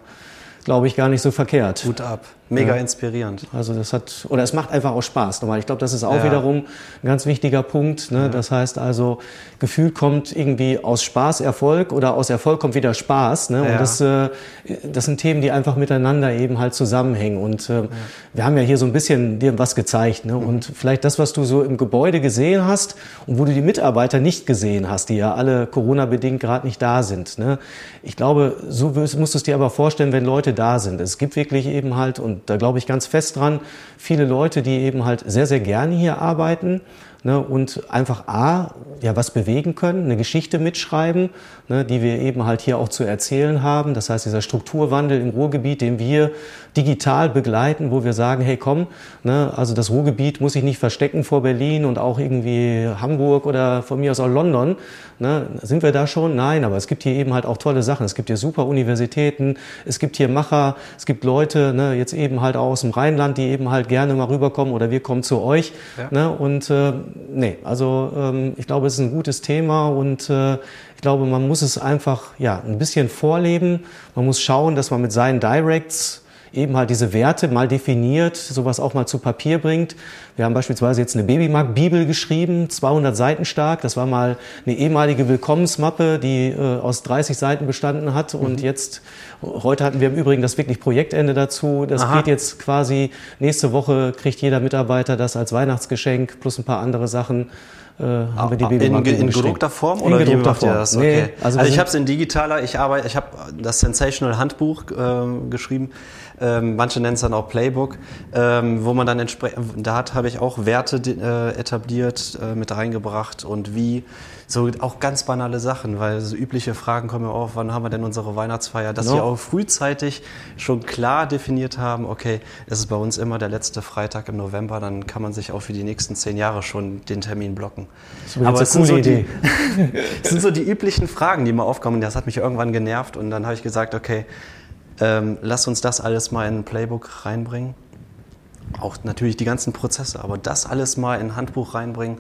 glaube 0.67 0.89
ich, 0.89 0.97
gar 0.97 1.09
nicht 1.09 1.23
so 1.23 1.31
verkehrt. 1.31 1.85
Gut 1.85 2.01
ab. 2.01 2.27
Mega 2.49 2.77
ja. 2.77 2.81
inspirierend. 2.81 3.43
Also 3.53 3.75
das 3.75 3.93
hat, 3.93 4.25
oder 4.29 4.45
es 4.45 4.53
macht 4.53 4.71
einfach 4.71 4.93
auch 4.93 5.03
Spaß. 5.03 5.43
Nochmal, 5.43 5.59
ich 5.59 5.67
glaube, 5.67 5.81
das 5.81 5.93
ist 5.93 6.05
auch 6.05 6.15
ja. 6.17 6.25
wiederum 6.25 6.59
ein 6.59 7.07
ganz 7.07 7.27
wichtiger 7.27 7.65
Punkt. 7.65 8.13
Ne? 8.13 8.23
Ja. 8.23 8.29
Das 8.29 8.53
heißt 8.53 8.79
also, 8.79 9.19
Gefühl 9.59 9.91
kommt 9.91 10.35
irgendwie 10.35 10.79
aus 10.79 11.03
Spaß 11.03 11.41
Erfolg 11.41 11.93
oder 11.93 12.15
aus 12.15 12.31
Erfolg 12.31 12.61
kommt 12.61 12.77
wieder 12.77 12.95
Spaß. 12.95 13.51
Ne? 13.51 13.63
Und 13.63 13.81
das, 13.81 14.01
äh, 14.01 14.29
das 14.85 15.07
sind 15.07 15.19
Themen, 15.19 15.41
die 15.41 15.51
einfach 15.51 15.75
miteinander 15.75 16.33
eben 16.33 16.61
halt 16.61 16.75
zusammenhängen. 16.75 17.39
Und 17.39 17.69
äh, 17.69 17.89
wir 18.33 18.45
haben 18.45 18.57
ja 18.57 18.63
hier 18.63 18.79
so 18.79 18.87
ein 18.87 18.93
bisschen 18.93 19.41
dir 19.41 19.59
was 19.59 19.75
gezeigt. 19.75 20.25
Ne? 20.25 20.35
Mhm. 20.35 20.47
Und 20.47 20.73
vielleicht 20.73 21.05
das, 21.05 21.19
was 21.19 21.33
du 21.33 21.43
so 21.43 21.65
im 21.65 21.77
Gebäude 21.77 22.21
gesehen 22.21 22.65
hast 22.65 22.95
und 23.27 23.39
wo 23.41 23.45
du 23.45 23.53
die 23.53 23.61
Mitarbeiter 23.61 24.21
nicht 24.21 24.47
gesehen 24.47 24.89
hast, 24.89 25.09
die 25.09 25.17
ja 25.17 25.35
alle 25.35 25.67
Corona-bedingt 25.67 26.39
gerade 26.39 26.65
nicht 26.65 26.81
da 26.81 27.03
sind. 27.03 27.39
Ne? 27.39 27.59
Ich 28.05 28.15
glaube, 28.15 28.57
so 28.69 28.91
musst 28.91 29.35
du 29.35 29.39
es 29.39 29.43
dir 29.43 29.57
aber 29.57 29.71
vorstellen, 29.71 30.13
wenn 30.13 30.25
Leute 30.25 30.53
da 30.53 30.79
sind. 30.79 31.01
Es 31.01 31.19
gibt 31.19 31.35
wirklich 31.35 31.67
eben 31.67 31.97
halt, 31.97 32.21
und 32.21 32.36
da 32.47 32.57
glaube 32.57 32.79
ich 32.79 32.87
ganz 32.87 33.07
fest 33.07 33.37
dran, 33.37 33.61
viele 33.97 34.25
Leute, 34.25 34.63
die 34.63 34.81
eben 34.81 35.05
halt 35.05 35.25
sehr, 35.27 35.47
sehr 35.47 35.61
gerne 35.61 35.95
hier 35.95 36.19
arbeiten 36.19 36.81
ne, 37.27 37.41
und 37.41 37.83
einfach 37.91 38.29
A, 38.29 38.71
ja, 39.03 39.17
was 39.17 39.33
bewegen 39.33 39.75
können, 39.75 40.05
eine 40.05 40.17
Geschichte 40.17 40.61
mitschreiben, 40.61 41.31
ne, 41.69 41.85
die 41.85 42.01
wir 42.01 42.21
eben 42.21 42.47
halt 42.47 42.61
hier 42.61 42.79
auch 42.79 42.89
zu 42.89 43.03
erzählen 43.03 43.63
haben. 43.63 43.95
Das 43.95 44.09
heißt, 44.09 44.25
dieser 44.25 44.41
Strukturwandel 44.41 45.21
im 45.21 45.31
Ruhrgebiet, 45.31 45.81
den 45.81 45.99
wir 45.99 46.31
digital 46.77 47.29
begleiten, 47.29 47.91
wo 47.91 48.05
wir 48.05 48.13
sagen, 48.13 48.43
hey 48.43 48.57
komm, 48.57 48.87
ne, 49.25 49.53
also 49.57 49.75
das 49.75 49.91
Ruhrgebiet 49.91 50.41
muss 50.41 50.53
sich 50.53 50.63
nicht 50.63 50.79
verstecken 50.79 51.25
vor 51.25 51.43
Berlin 51.43 51.85
und 51.85 51.99
auch 51.99 52.21
irgendwie 52.21 52.89
Hamburg 53.01 53.47
oder 53.47 53.83
von 53.83 53.99
mir 53.99 54.13
aus 54.13 54.21
auch 54.21 54.29
London. 54.29 54.77
Ne, 55.19 55.47
sind 55.63 55.83
wir 55.83 55.93
da 55.93 56.07
schon? 56.07 56.37
Nein, 56.37 56.65
aber 56.65 56.77
es 56.77 56.87
gibt 56.87 57.03
hier 57.03 57.13
eben 57.13 57.35
halt 57.35 57.47
auch 57.47 57.57
tolle 57.57 57.83
Sachen. 57.83 58.05
Es 58.05 58.15
gibt 58.15 58.29
hier 58.29 58.37
super 58.37 58.67
Universitäten, 58.67 59.57
es 59.85 59.99
gibt 59.99 60.17
hier 60.17 60.29
Macher, 60.29 60.77
es 60.97 61.07
gibt 61.07 61.25
Leute, 61.25 61.73
ne, 61.75 61.95
jetzt 61.95 62.13
eben 62.13 62.41
halt 62.41 62.57
auch 62.57 62.67
aus 62.67 62.83
dem 62.83 62.91
Rheinland, 62.91 63.39
die 63.39 63.49
eben 63.49 63.71
halt 63.71 63.89
gerne 63.89 64.15
mal 64.15 64.27
rüberkommen 64.27 64.73
oder 64.75 64.91
wir 64.91 65.01
kommen 65.01 65.23
zu 65.23 65.41
euch. 65.41 65.73
Ja. 65.97 66.09
Ne, 66.11 66.31
und 66.31 66.71
äh, 66.71 66.93
nee, 67.33 67.59
also 67.65 68.13
ähm, 68.17 68.55
ich 68.57 68.67
glaube, 68.67 68.87
es 68.87 68.95
ist 68.95 69.01
ein 69.01 69.11
gutes 69.11 69.41
Thema 69.41 69.89
und 69.89 70.29
äh, 70.31 70.55
ich 70.55 71.03
glaube, 71.03 71.27
man 71.27 71.47
muss 71.47 71.63
es 71.63 71.79
einfach 71.79 72.33
ja 72.39 72.63
ein 72.67 72.79
bisschen 72.79 73.09
vorleben. 73.09 73.85
Man 74.15 74.25
muss 74.25 74.41
schauen, 74.41 74.75
dass 74.77 74.91
man 74.91 75.03
mit 75.03 75.13
seinen 75.13 75.41
Directs 75.41 76.23
eben 76.53 76.77
halt 76.77 76.91
diese 76.91 77.13
Werte 77.13 77.49
mal 77.49 77.69
definiert, 77.69 78.37
sowas 78.37 78.81
auch 78.81 78.95
mal 78.95 79.07
zu 79.07 79.19
Papier 79.19 79.59
bringt. 79.59 79.97
Wir 80.37 80.45
haben 80.45 80.53
beispielsweise 80.53 81.01
jetzt 81.01 81.17
eine 81.17 81.25
Babymarkt-Bibel 81.25 82.05
geschrieben, 82.05 82.69
200 82.69 83.17
Seiten 83.17 83.47
stark. 83.47 83.81
Das 83.81 83.97
war 83.97 84.05
mal 84.05 84.37
eine 84.67 84.77
ehemalige 84.77 85.29
Willkommensmappe, 85.29 86.19
die 86.19 86.49
äh, 86.49 86.79
aus 86.79 87.03
30 87.03 87.39
Seiten 87.39 87.67
bestanden 87.67 88.13
hat. 88.13 88.35
Mhm. 88.35 88.41
Und 88.41 88.61
jetzt, 88.61 89.01
heute 89.43 89.83
hatten 89.83 90.01
wir 90.01 90.09
im 90.09 90.15
Übrigen 90.15 90.43
das 90.43 90.59
wirklich 90.59 90.79
Projektende 90.79 91.33
dazu. 91.33 91.87
Das 91.87 92.03
Aha. 92.03 92.19
geht 92.19 92.27
jetzt 92.27 92.59
quasi, 92.59 93.11
nächste 93.39 93.73
Woche 93.73 94.13
kriegt 94.13 94.43
jeder 94.43 94.61
Mitarbeiter 94.61 95.17
das 95.17 95.37
als 95.37 95.55
Weihnachtsgeschenk 95.55 96.39
plus 96.39 96.59
ein 96.59 96.65
paar 96.65 96.81
andere 96.81 97.09
Sachen. 97.09 97.51
äh, 97.99 98.03
haben 98.03 98.51
wir 98.51 98.59
die 98.59 98.67
Babymarke 98.67 99.11
in, 99.11 99.23
in 99.23 99.27
gedruckter 99.31 99.71
Form 99.71 100.03
oder 100.03 100.21
in 100.21 100.27
gedruckter 100.27 100.55
Form. 100.55 100.75
Das? 100.75 100.97
Okay. 100.97 101.23
Nee, 101.29 101.33
also, 101.43 101.59
also 101.59 101.73
ich 101.73 101.79
habe 101.79 101.89
es 101.89 101.95
in 101.95 102.05
digitaler. 102.05 102.63
Ich 102.63 102.79
arbeite, 102.79 103.07
ich 103.07 103.17
habe 103.17 103.29
das 103.59 103.81
Sensational 103.81 104.37
Handbuch 104.37 104.85
äh, 104.91 105.49
geschrieben. 105.49 105.93
Ähm, 106.39 106.77
manche 106.77 107.01
nennen 107.01 107.15
es 107.15 107.23
dann 107.23 107.33
auch 107.33 107.49
Playbook, 107.49 107.97
ähm, 108.35 108.85
wo 108.85 108.93
man 108.93 109.07
dann 109.07 109.19
entsprechend, 109.19 109.87
da 109.87 110.05
habe 110.13 110.26
ich 110.29 110.39
auch 110.39 110.67
Werte 110.67 110.97
äh, 110.97 111.59
etabliert, 111.59 112.39
äh, 112.41 112.55
mit 112.55 112.71
reingebracht 112.71 113.45
und 113.45 113.75
wie 113.75 114.05
so 114.49 114.71
auch 114.79 115.01
ganz 115.01 115.25
banale 115.25 115.59
Sachen, 115.59 115.99
weil 115.99 116.21
so 116.21 116.37
übliche 116.37 116.75
Fragen 116.75 117.09
kommen 117.09 117.25
ja 117.25 117.31
auf, 117.31 117.53
wann 117.57 117.73
haben 117.73 117.85
wir 117.85 117.91
denn 117.91 118.05
unsere 118.05 118.37
Weihnachtsfeier, 118.37 118.93
dass 118.93 119.07
no. 119.07 119.15
wir 119.15 119.25
auch 119.25 119.37
frühzeitig 119.37 120.23
schon 120.57 120.87
klar 120.87 121.27
definiert 121.27 121.79
haben, 121.79 122.07
okay, 122.07 122.41
es 122.67 122.79
ist 122.79 122.87
bei 122.87 122.97
uns 122.97 123.19
immer 123.19 123.39
der 123.39 123.49
letzte 123.49 123.83
Freitag 123.83 124.29
im 124.29 124.37
November, 124.37 124.79
dann 124.79 125.07
kann 125.07 125.21
man 125.23 125.33
sich 125.33 125.51
auch 125.51 125.61
für 125.61 125.73
die 125.73 125.83
nächsten 125.83 126.15
zehn 126.15 126.37
Jahre 126.37 126.63
schon 126.63 127.05
den 127.07 127.21
Termin 127.21 127.57
blocken. 127.57 127.89
Aber 128.45 128.61
es 128.61 128.73
sind, 128.73 128.87
so 128.87 128.99
die, 128.99 129.27
es 130.23 130.31
sind 130.31 130.41
so 130.41 130.53
die 130.53 130.63
üblichen 130.63 131.09
Fragen, 131.09 131.45
die 131.45 131.53
mal 131.53 131.65
aufkommen. 131.65 132.01
Das 132.01 132.15
hat 132.15 132.27
mich 132.27 132.37
irgendwann 132.37 132.73
genervt 132.73 133.17
und 133.17 133.31
dann 133.31 133.45
habe 133.45 133.55
ich 133.55 133.65
gesagt, 133.65 133.95
okay, 133.95 134.27
ähm, 135.01 135.39
lass 135.43 135.67
uns 135.67 135.81
das 135.81 136.01
alles 136.01 136.31
mal 136.31 136.47
in 136.47 136.59
ein 136.59 136.65
Playbook 136.65 137.27
reinbringen. 137.27 137.75
Auch 138.81 138.97
natürlich 139.05 139.37
die 139.37 139.45
ganzen 139.45 139.73
Prozesse, 139.73 140.23
aber 140.23 140.39
das 140.39 140.67
alles 140.67 140.97
mal 140.97 141.21
in 141.21 141.29
ein 141.29 141.37
Handbuch 141.37 141.75
reinbringen, 141.75 142.19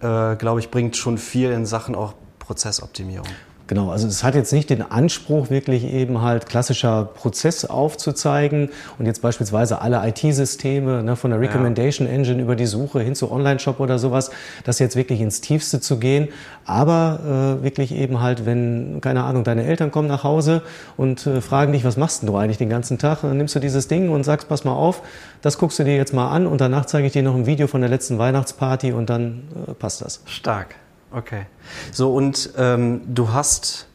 äh, 0.00 0.36
glaube 0.36 0.60
ich, 0.60 0.70
bringt 0.70 0.96
schon 0.96 1.18
viel 1.18 1.50
in 1.50 1.66
Sachen 1.66 1.94
auch 1.94 2.14
Prozessoptimierung. 2.38 3.28
Genau, 3.70 3.92
also 3.92 4.08
es 4.08 4.24
hat 4.24 4.34
jetzt 4.34 4.52
nicht 4.52 4.68
den 4.68 4.82
Anspruch, 4.82 5.48
wirklich 5.48 5.84
eben 5.84 6.22
halt 6.22 6.46
klassischer 6.46 7.04
Prozess 7.04 7.64
aufzuzeigen 7.64 8.70
und 8.98 9.06
jetzt 9.06 9.22
beispielsweise 9.22 9.80
alle 9.80 10.04
IT-Systeme 10.08 11.04
ne, 11.04 11.14
von 11.14 11.30
der 11.30 11.38
Recommendation 11.38 12.08
Engine 12.08 12.42
über 12.42 12.56
die 12.56 12.66
Suche 12.66 12.98
hin 12.98 13.14
zu 13.14 13.30
Online-Shop 13.30 13.78
oder 13.78 14.00
sowas, 14.00 14.32
das 14.64 14.80
jetzt 14.80 14.96
wirklich 14.96 15.20
ins 15.20 15.40
Tiefste 15.40 15.80
zu 15.80 16.00
gehen. 16.00 16.30
Aber 16.64 17.60
äh, 17.60 17.62
wirklich 17.62 17.94
eben 17.94 18.20
halt, 18.20 18.44
wenn, 18.44 19.00
keine 19.00 19.22
Ahnung, 19.22 19.44
deine 19.44 19.62
Eltern 19.62 19.92
kommen 19.92 20.08
nach 20.08 20.24
Hause 20.24 20.62
und 20.96 21.24
äh, 21.28 21.40
fragen 21.40 21.72
dich, 21.72 21.84
was 21.84 21.96
machst 21.96 22.24
du 22.24 22.36
eigentlich 22.36 22.58
den 22.58 22.70
ganzen 22.70 22.98
Tag? 22.98 23.20
Dann 23.22 23.36
nimmst 23.36 23.54
du 23.54 23.60
dieses 23.60 23.86
Ding 23.86 24.10
und 24.10 24.24
sagst, 24.24 24.48
pass 24.48 24.64
mal 24.64 24.74
auf, 24.74 25.02
das 25.42 25.58
guckst 25.58 25.78
du 25.78 25.84
dir 25.84 25.94
jetzt 25.94 26.12
mal 26.12 26.28
an 26.30 26.48
und 26.48 26.60
danach 26.60 26.86
zeige 26.86 27.06
ich 27.06 27.12
dir 27.12 27.22
noch 27.22 27.36
ein 27.36 27.46
Video 27.46 27.68
von 27.68 27.82
der 27.82 27.90
letzten 27.90 28.18
Weihnachtsparty 28.18 28.90
und 28.90 29.08
dann 29.08 29.44
äh, 29.68 29.74
passt 29.74 30.02
das. 30.02 30.22
Stark. 30.26 30.74
Okay. 31.12 31.46
So, 31.92 32.14
und 32.14 32.50
ähm, 32.56 33.02
du 33.06 33.32
hast, 33.32 33.86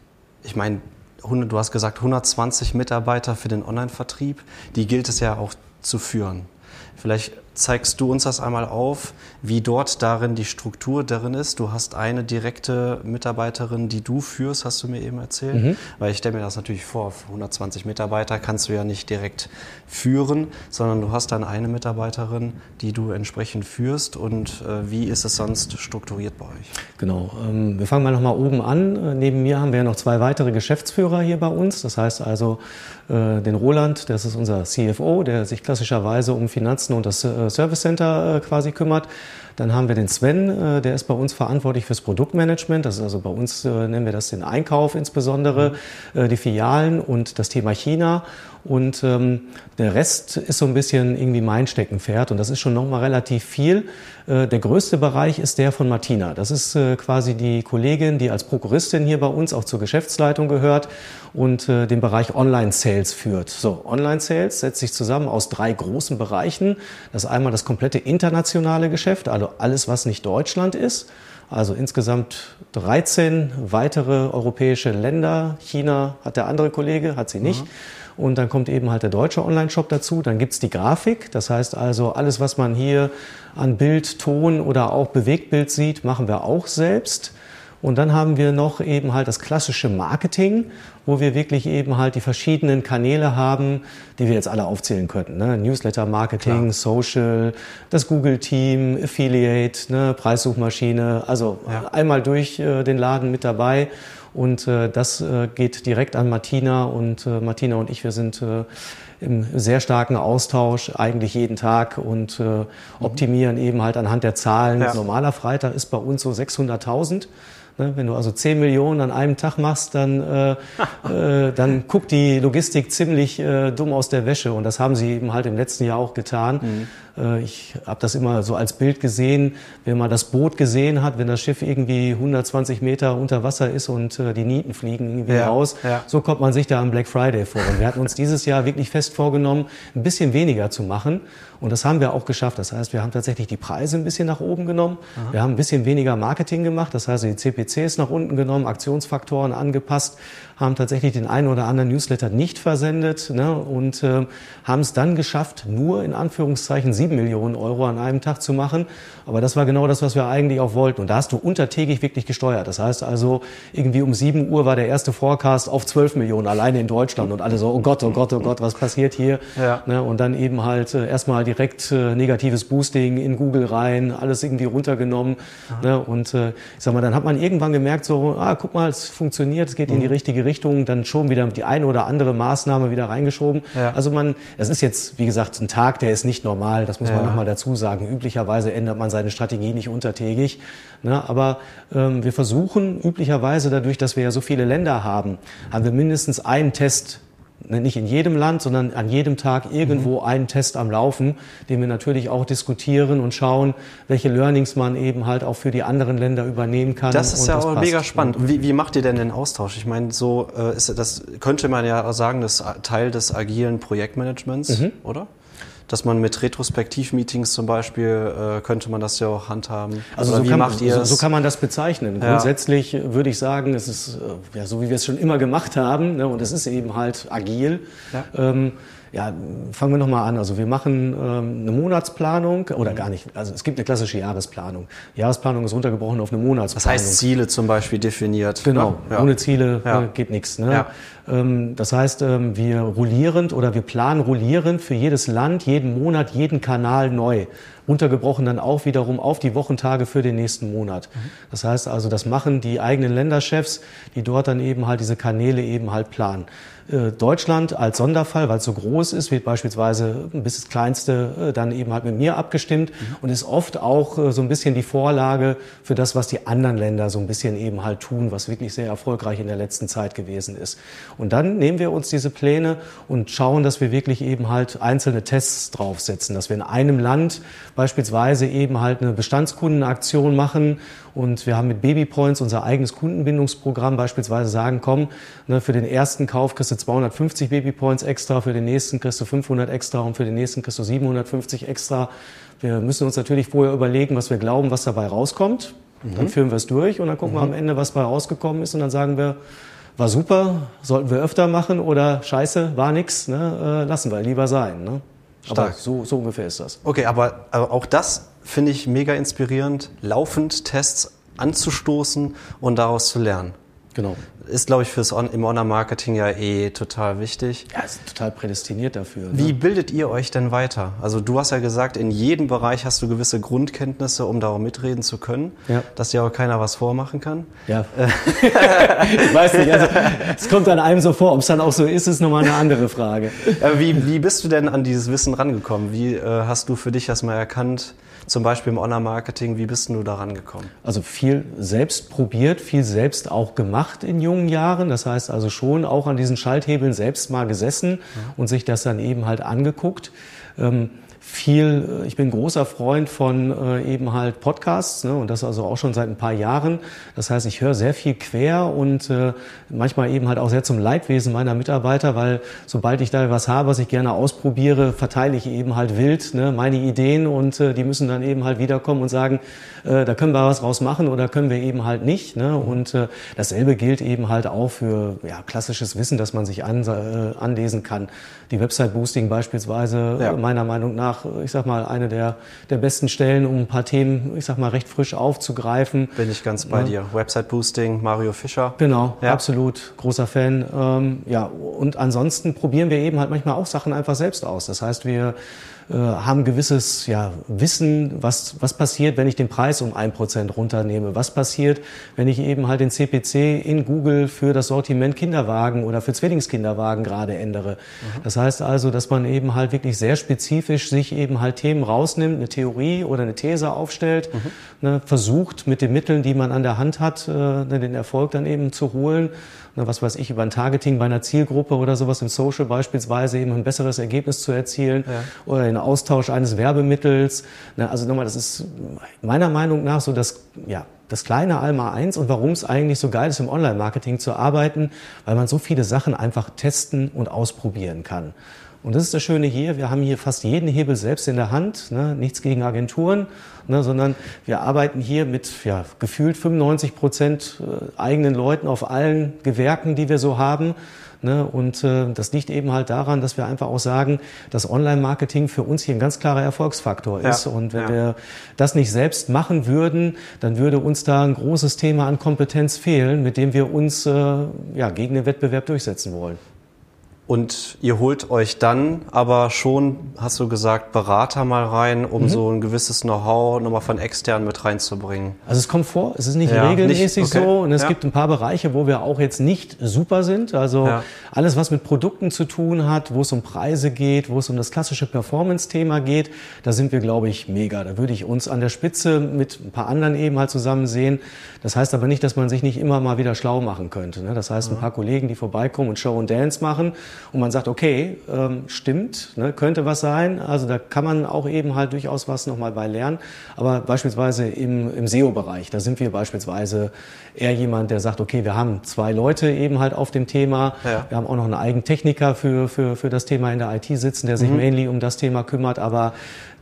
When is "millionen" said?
118.58-119.02, 157.18-157.56, 166.16-166.48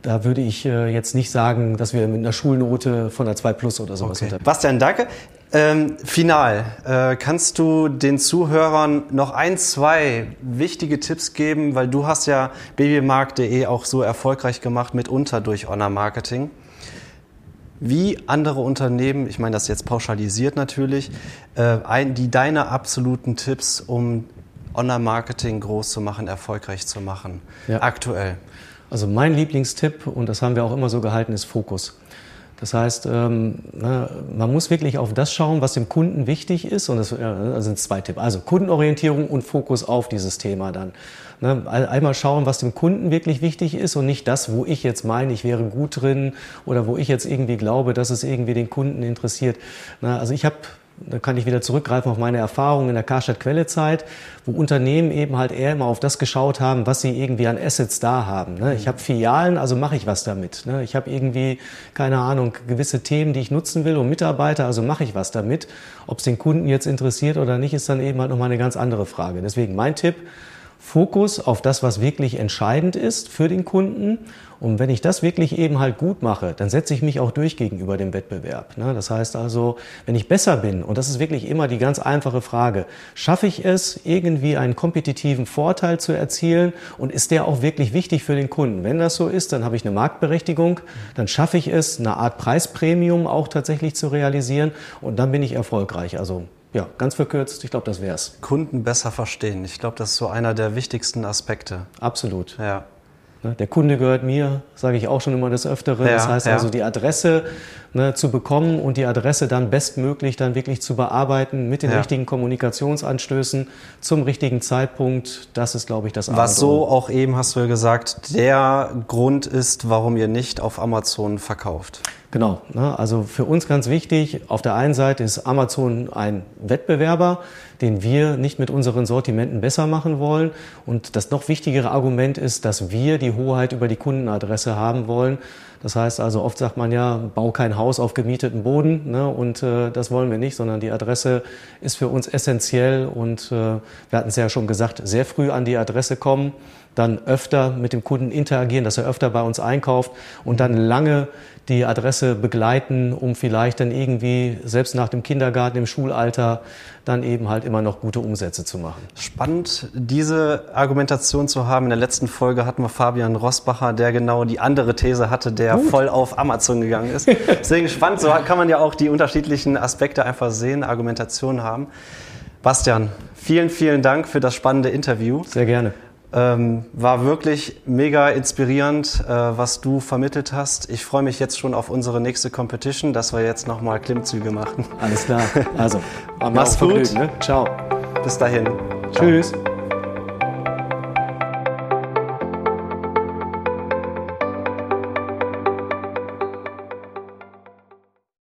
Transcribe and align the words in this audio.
da 0.02 0.22
würde 0.22 0.42
ich 0.42 0.66
äh, 0.66 0.88
jetzt 0.88 1.14
nicht 1.14 1.30
sagen, 1.30 1.76
dass 1.76 1.94
wir 1.94 2.06
mit 2.08 2.18
einer 2.18 2.32
Schulnote 2.32 3.10
von 3.10 3.26
einer 3.26 3.36
2 3.36 3.52
Plus 3.54 3.80
oder 3.80 3.96
sowas 3.96 4.22
okay. 4.22 4.36
Bastian, 4.42 4.78
danke. 4.78 5.06
Ähm, 5.54 5.98
final, 6.04 6.64
äh, 6.84 7.14
kannst 7.14 7.60
du 7.60 7.86
den 7.86 8.18
Zuhörern 8.18 9.04
noch 9.12 9.30
ein, 9.30 9.56
zwei 9.56 10.26
wichtige 10.42 10.98
Tipps 10.98 11.32
geben, 11.32 11.76
weil 11.76 11.86
du 11.86 12.08
hast 12.08 12.26
ja 12.26 12.50
babymarkt.de 12.74 13.66
auch 13.66 13.84
so 13.84 14.02
erfolgreich 14.02 14.60
gemacht, 14.60 14.94
mitunter 14.94 15.40
durch 15.40 15.68
Honor 15.68 15.90
Marketing. 15.90 16.50
Wie 17.78 18.18
andere 18.26 18.62
Unternehmen, 18.62 19.28
ich 19.28 19.38
meine 19.38 19.52
das 19.52 19.68
jetzt 19.68 19.84
pauschalisiert 19.84 20.56
natürlich, 20.56 21.12
äh, 21.54 21.78
ein, 21.84 22.14
die 22.14 22.32
deine 22.32 22.68
absoluten 22.68 23.36
Tipps, 23.36 23.80
um 23.80 24.24
Online-Marketing 24.74 25.60
groß 25.60 25.90
zu 25.90 26.00
machen, 26.00 26.26
erfolgreich 26.26 26.84
zu 26.88 27.00
machen, 27.00 27.40
ja. 27.68 27.80
aktuell? 27.80 28.38
Also 28.90 29.06
mein 29.06 29.34
Lieblingstipp, 29.34 30.08
und 30.08 30.28
das 30.28 30.42
haben 30.42 30.56
wir 30.56 30.64
auch 30.64 30.72
immer 30.72 30.88
so 30.88 31.00
gehalten, 31.00 31.32
ist 31.32 31.44
Fokus. 31.44 31.96
Das 32.60 32.72
heißt, 32.72 33.06
ähm, 33.06 33.56
man 33.74 34.52
muss 34.52 34.70
wirklich 34.70 34.98
auf 34.98 35.12
das 35.12 35.32
schauen, 35.32 35.60
was 35.60 35.74
dem 35.74 35.88
Kunden 35.88 36.26
wichtig 36.26 36.70
ist. 36.70 36.88
Und 36.88 36.98
das, 36.98 37.10
das 37.10 37.64
sind 37.64 37.78
zwei 37.78 38.00
Tipps. 38.00 38.18
Also 38.18 38.40
Kundenorientierung 38.40 39.28
und 39.28 39.42
Fokus 39.42 39.84
auf 39.84 40.08
dieses 40.08 40.38
Thema 40.38 40.72
dann. 40.72 40.92
Einmal 41.42 42.14
schauen, 42.14 42.46
was 42.46 42.58
dem 42.58 42.74
Kunden 42.74 43.10
wirklich 43.10 43.42
wichtig 43.42 43.74
ist 43.74 43.96
und 43.96 44.06
nicht 44.06 44.26
das, 44.28 44.52
wo 44.52 44.64
ich 44.64 44.82
jetzt 44.82 45.04
meine, 45.04 45.32
ich 45.32 45.44
wäre 45.44 45.64
gut 45.64 46.00
drin 46.00 46.32
oder 46.64 46.86
wo 46.86 46.96
ich 46.96 47.08
jetzt 47.08 47.26
irgendwie 47.26 47.56
glaube, 47.56 47.92
dass 47.92 48.10
es 48.10 48.24
irgendwie 48.24 48.54
den 48.54 48.70
Kunden 48.70 49.02
interessiert. 49.02 49.58
Also 50.00 50.32
ich 50.32 50.44
habe 50.44 50.56
da 50.96 51.18
kann 51.18 51.36
ich 51.36 51.44
wieder 51.44 51.60
zurückgreifen 51.60 52.10
auf 52.10 52.18
meine 52.18 52.38
Erfahrungen 52.38 52.88
in 52.88 52.94
der 52.94 53.02
Karstadt-Quelle-Zeit, 53.02 54.04
wo 54.46 54.52
Unternehmen 54.52 55.10
eben 55.10 55.36
halt 55.36 55.50
eher 55.50 55.72
immer 55.72 55.86
auf 55.86 55.98
das 55.98 56.18
geschaut 56.18 56.60
haben, 56.60 56.86
was 56.86 57.00
sie 57.00 57.20
irgendwie 57.20 57.48
an 57.48 57.58
Assets 57.58 57.98
da 57.98 58.26
haben. 58.26 58.54
Ne? 58.54 58.74
Ich 58.74 58.86
habe 58.86 58.98
Filialen, 58.98 59.58
also 59.58 59.74
mache 59.74 59.96
ich 59.96 60.06
was 60.06 60.22
damit. 60.22 60.66
Ne? 60.66 60.84
Ich 60.84 60.94
habe 60.94 61.10
irgendwie, 61.10 61.58
keine 61.94 62.18
Ahnung, 62.18 62.54
gewisse 62.68 63.02
Themen, 63.02 63.32
die 63.32 63.40
ich 63.40 63.50
nutzen 63.50 63.84
will 63.84 63.96
und 63.96 64.08
Mitarbeiter, 64.08 64.66
also 64.66 64.82
mache 64.82 65.02
ich 65.02 65.14
was 65.14 65.32
damit. 65.32 65.66
Ob 66.06 66.18
es 66.18 66.24
den 66.24 66.38
Kunden 66.38 66.68
jetzt 66.68 66.86
interessiert 66.86 67.38
oder 67.38 67.58
nicht, 67.58 67.74
ist 67.74 67.88
dann 67.88 68.00
eben 68.00 68.20
halt 68.20 68.30
nochmal 68.30 68.46
eine 68.46 68.58
ganz 68.58 68.76
andere 68.76 69.04
Frage. 69.04 69.42
Deswegen 69.42 69.74
mein 69.74 69.96
Tipp, 69.96 70.14
Fokus 70.78 71.40
auf 71.40 71.62
das, 71.62 71.82
was 71.82 72.02
wirklich 72.02 72.38
entscheidend 72.38 72.94
ist 72.94 73.30
für 73.30 73.48
den 73.48 73.64
Kunden. 73.64 74.18
Und 74.64 74.78
wenn 74.78 74.88
ich 74.88 75.02
das 75.02 75.22
wirklich 75.22 75.58
eben 75.58 75.78
halt 75.78 75.98
gut 75.98 76.22
mache, 76.22 76.54
dann 76.56 76.70
setze 76.70 76.94
ich 76.94 77.02
mich 77.02 77.20
auch 77.20 77.32
durch 77.32 77.58
gegenüber 77.58 77.98
dem 77.98 78.14
Wettbewerb. 78.14 78.78
Ne? 78.78 78.94
Das 78.94 79.10
heißt 79.10 79.36
also, 79.36 79.76
wenn 80.06 80.14
ich 80.14 80.26
besser 80.26 80.56
bin, 80.56 80.82
und 80.82 80.96
das 80.96 81.10
ist 81.10 81.18
wirklich 81.18 81.46
immer 81.50 81.68
die 81.68 81.76
ganz 81.76 81.98
einfache 81.98 82.40
Frage, 82.40 82.86
schaffe 83.14 83.46
ich 83.46 83.66
es, 83.66 84.00
irgendwie 84.04 84.56
einen 84.56 84.74
kompetitiven 84.74 85.44
Vorteil 85.44 86.00
zu 86.00 86.12
erzielen 86.12 86.72
und 86.96 87.12
ist 87.12 87.30
der 87.30 87.46
auch 87.46 87.60
wirklich 87.60 87.92
wichtig 87.92 88.24
für 88.24 88.36
den 88.36 88.48
Kunden? 88.48 88.84
Wenn 88.84 88.98
das 88.98 89.16
so 89.16 89.28
ist, 89.28 89.52
dann 89.52 89.64
habe 89.64 89.76
ich 89.76 89.84
eine 89.84 89.94
Marktberechtigung, 89.94 90.80
dann 91.14 91.28
schaffe 91.28 91.58
ich 91.58 91.68
es, 91.68 92.00
eine 92.00 92.16
Art 92.16 92.38
Preispremium 92.38 93.26
auch 93.26 93.48
tatsächlich 93.48 93.94
zu 93.94 94.08
realisieren 94.08 94.72
und 95.02 95.18
dann 95.18 95.30
bin 95.30 95.42
ich 95.42 95.52
erfolgreich. 95.52 96.18
Also 96.18 96.44
ja, 96.72 96.88
ganz 96.96 97.16
verkürzt, 97.16 97.64
ich 97.64 97.70
glaube, 97.70 97.84
das 97.84 98.00
wäre 98.00 98.14
es. 98.14 98.38
Kunden 98.40 98.82
besser 98.82 99.10
verstehen. 99.12 99.62
Ich 99.66 99.78
glaube, 99.78 99.98
das 99.98 100.12
ist 100.12 100.16
so 100.16 100.28
einer 100.28 100.54
der 100.54 100.74
wichtigsten 100.74 101.26
Aspekte. 101.26 101.84
Absolut. 102.00 102.56
Ja. 102.58 102.86
Ne, 103.44 103.54
der 103.58 103.66
Kunde 103.66 103.98
gehört 103.98 104.22
mir, 104.22 104.62
sage 104.74 104.96
ich 104.96 105.06
auch 105.06 105.20
schon 105.20 105.34
immer 105.34 105.50
des 105.50 105.66
Öfteren. 105.66 106.06
Ja, 106.06 106.14
das 106.14 106.28
heißt 106.28 106.46
ja. 106.46 106.54
also, 106.54 106.70
die 106.70 106.82
Adresse 106.82 107.44
ne, 107.94 108.14
zu 108.14 108.30
bekommen 108.30 108.80
und 108.80 108.96
die 108.96 109.06
Adresse 109.06 109.48
dann 109.48 109.70
bestmöglich 109.70 110.36
dann 110.36 110.54
wirklich 110.54 110.82
zu 110.82 110.96
bearbeiten 110.96 111.68
mit 111.68 111.82
den 111.82 111.90
ja. 111.90 111.98
richtigen 111.98 112.26
Kommunikationsanstößen 112.26 113.68
zum 114.00 114.22
richtigen 114.22 114.60
Zeitpunkt. 114.60 115.48
Das 115.54 115.74
ist, 115.74 115.86
glaube 115.86 116.08
ich, 116.08 116.12
das 116.12 116.34
Was 116.34 116.56
so 116.56 116.86
auch 116.86 117.08
eben, 117.08 117.36
hast 117.36 117.56
du 117.56 117.60
ja 117.60 117.66
gesagt, 117.66 118.34
der 118.34 118.90
Grund 119.08 119.46
ist, 119.46 119.88
warum 119.88 120.16
ihr 120.16 120.28
nicht 120.28 120.60
auf 120.60 120.78
Amazon 120.78 121.38
verkauft. 121.38 122.00
Genau. 122.34 122.62
Ne? 122.72 122.98
Also 122.98 123.22
für 123.22 123.44
uns 123.44 123.68
ganz 123.68 123.88
wichtig, 123.88 124.40
auf 124.48 124.60
der 124.60 124.74
einen 124.74 124.92
Seite 124.92 125.22
ist 125.22 125.46
Amazon 125.46 126.12
ein 126.12 126.42
Wettbewerber, 126.60 127.38
den 127.80 128.02
wir 128.02 128.36
nicht 128.36 128.58
mit 128.58 128.70
unseren 128.70 129.06
Sortimenten 129.06 129.60
besser 129.60 129.86
machen 129.86 130.18
wollen. 130.18 130.50
Und 130.84 131.14
das 131.14 131.30
noch 131.30 131.46
wichtigere 131.46 131.92
Argument 131.92 132.36
ist, 132.36 132.64
dass 132.64 132.90
wir 132.90 133.18
die 133.18 133.34
Hoheit 133.34 133.72
über 133.72 133.86
die 133.86 133.94
Kundenadresse 133.94 134.74
haben 134.74 135.06
wollen. 135.06 135.38
Das 135.84 135.96
heißt 135.96 136.18
also, 136.18 136.42
oft 136.42 136.56
sagt 136.56 136.78
man 136.78 136.92
ja, 136.92 137.20
bau 137.34 137.52
kein 137.52 137.76
Haus 137.76 138.00
auf 138.00 138.14
gemieteten 138.14 138.62
Boden. 138.62 139.10
Ne? 139.10 139.28
Und 139.28 139.62
äh, 139.62 139.90
das 139.90 140.10
wollen 140.10 140.30
wir 140.30 140.38
nicht, 140.38 140.56
sondern 140.56 140.80
die 140.80 140.90
Adresse 140.90 141.42
ist 141.82 141.96
für 141.96 142.08
uns 142.08 142.26
essentiell. 142.26 143.06
Und 143.06 143.52
äh, 143.52 143.54
wir 143.54 143.80
hatten 144.10 144.30
es 144.30 144.36
ja 144.36 144.48
schon 144.48 144.66
gesagt, 144.66 145.02
sehr 145.04 145.26
früh 145.26 145.50
an 145.50 145.66
die 145.66 145.76
Adresse 145.76 146.16
kommen 146.16 146.54
dann 146.94 147.18
öfter 147.26 147.70
mit 147.70 147.92
dem 147.92 148.04
Kunden 148.04 148.30
interagieren, 148.30 148.84
dass 148.84 148.98
er 148.98 149.06
öfter 149.06 149.30
bei 149.30 149.42
uns 149.42 149.58
einkauft 149.60 150.12
und 150.44 150.60
dann 150.60 150.74
lange 150.74 151.28
die 151.68 151.84
Adresse 151.84 152.34
begleiten, 152.34 153.12
um 153.12 153.34
vielleicht 153.34 153.80
dann 153.80 153.90
irgendwie 153.90 154.58
selbst 154.64 154.94
nach 154.94 155.08
dem 155.08 155.22
Kindergarten 155.22 155.78
im 155.78 155.86
Schulalter 155.86 156.60
dann 157.04 157.22
eben 157.22 157.48
halt 157.48 157.64
immer 157.64 157.82
noch 157.82 158.00
gute 158.00 158.20
Umsätze 158.20 158.64
zu 158.64 158.78
machen. 158.78 159.02
Spannend, 159.14 159.88
diese 159.92 160.64
Argumentation 160.74 161.48
zu 161.48 161.66
haben. 161.66 161.86
In 161.86 161.90
der 161.90 161.98
letzten 161.98 162.28
Folge 162.28 162.66
hatten 162.66 162.82
wir 162.82 162.88
Fabian 162.88 163.36
Rossbacher, 163.36 163.92
der 163.92 164.12
genau 164.12 164.44
die 164.44 164.60
andere 164.60 164.94
These 164.94 165.30
hatte, 165.30 165.52
der 165.52 165.76
Gut. 165.76 165.90
voll 165.90 166.08
auf 166.08 166.38
Amazon 166.38 166.80
gegangen 166.80 167.10
ist. 167.14 167.28
Deswegen 167.48 167.88
spannend, 167.88 168.20
so 168.20 168.28
kann 168.44 168.58
man 168.58 168.68
ja 168.68 168.78
auch 168.78 168.94
die 168.94 169.08
unterschiedlichen 169.08 169.76
Aspekte 169.76 170.24
einfach 170.24 170.50
sehen, 170.50 170.84
Argumentationen 170.84 171.62
haben. 171.62 171.88
Bastian, 172.62 173.10
vielen, 173.34 173.68
vielen 173.68 174.00
Dank 174.00 174.26
für 174.26 174.40
das 174.40 174.54
spannende 174.54 174.88
Interview. 174.88 175.44
Sehr 175.44 175.66
gerne. 175.66 175.92
Ähm, 176.36 176.84
war 176.92 177.24
wirklich 177.24 177.76
mega 177.86 178.28
inspirierend, 178.28 179.22
äh, 179.24 179.30
was 179.30 179.80
du 179.80 180.00
vermittelt 180.00 180.52
hast. 180.52 180.90
Ich 180.90 181.04
freue 181.04 181.22
mich 181.22 181.38
jetzt 181.38 181.60
schon 181.60 181.74
auf 181.74 181.90
unsere 181.90 182.20
nächste 182.20 182.50
Competition, 182.50 183.12
dass 183.12 183.32
wir 183.32 183.44
jetzt 183.44 183.68
nochmal 183.68 184.00
Klimmzüge 184.00 184.50
machen. 184.50 184.84
Alles 185.00 185.26
klar. 185.26 185.42
Also, 185.78 186.00
mach's 186.52 186.76
gut. 186.78 187.14
Ne? 187.14 187.30
Ciao. 187.38 187.68
Bis 188.24 188.36
dahin. 188.36 188.68
Tschüss. 189.12 189.52
Ciao. 189.52 189.73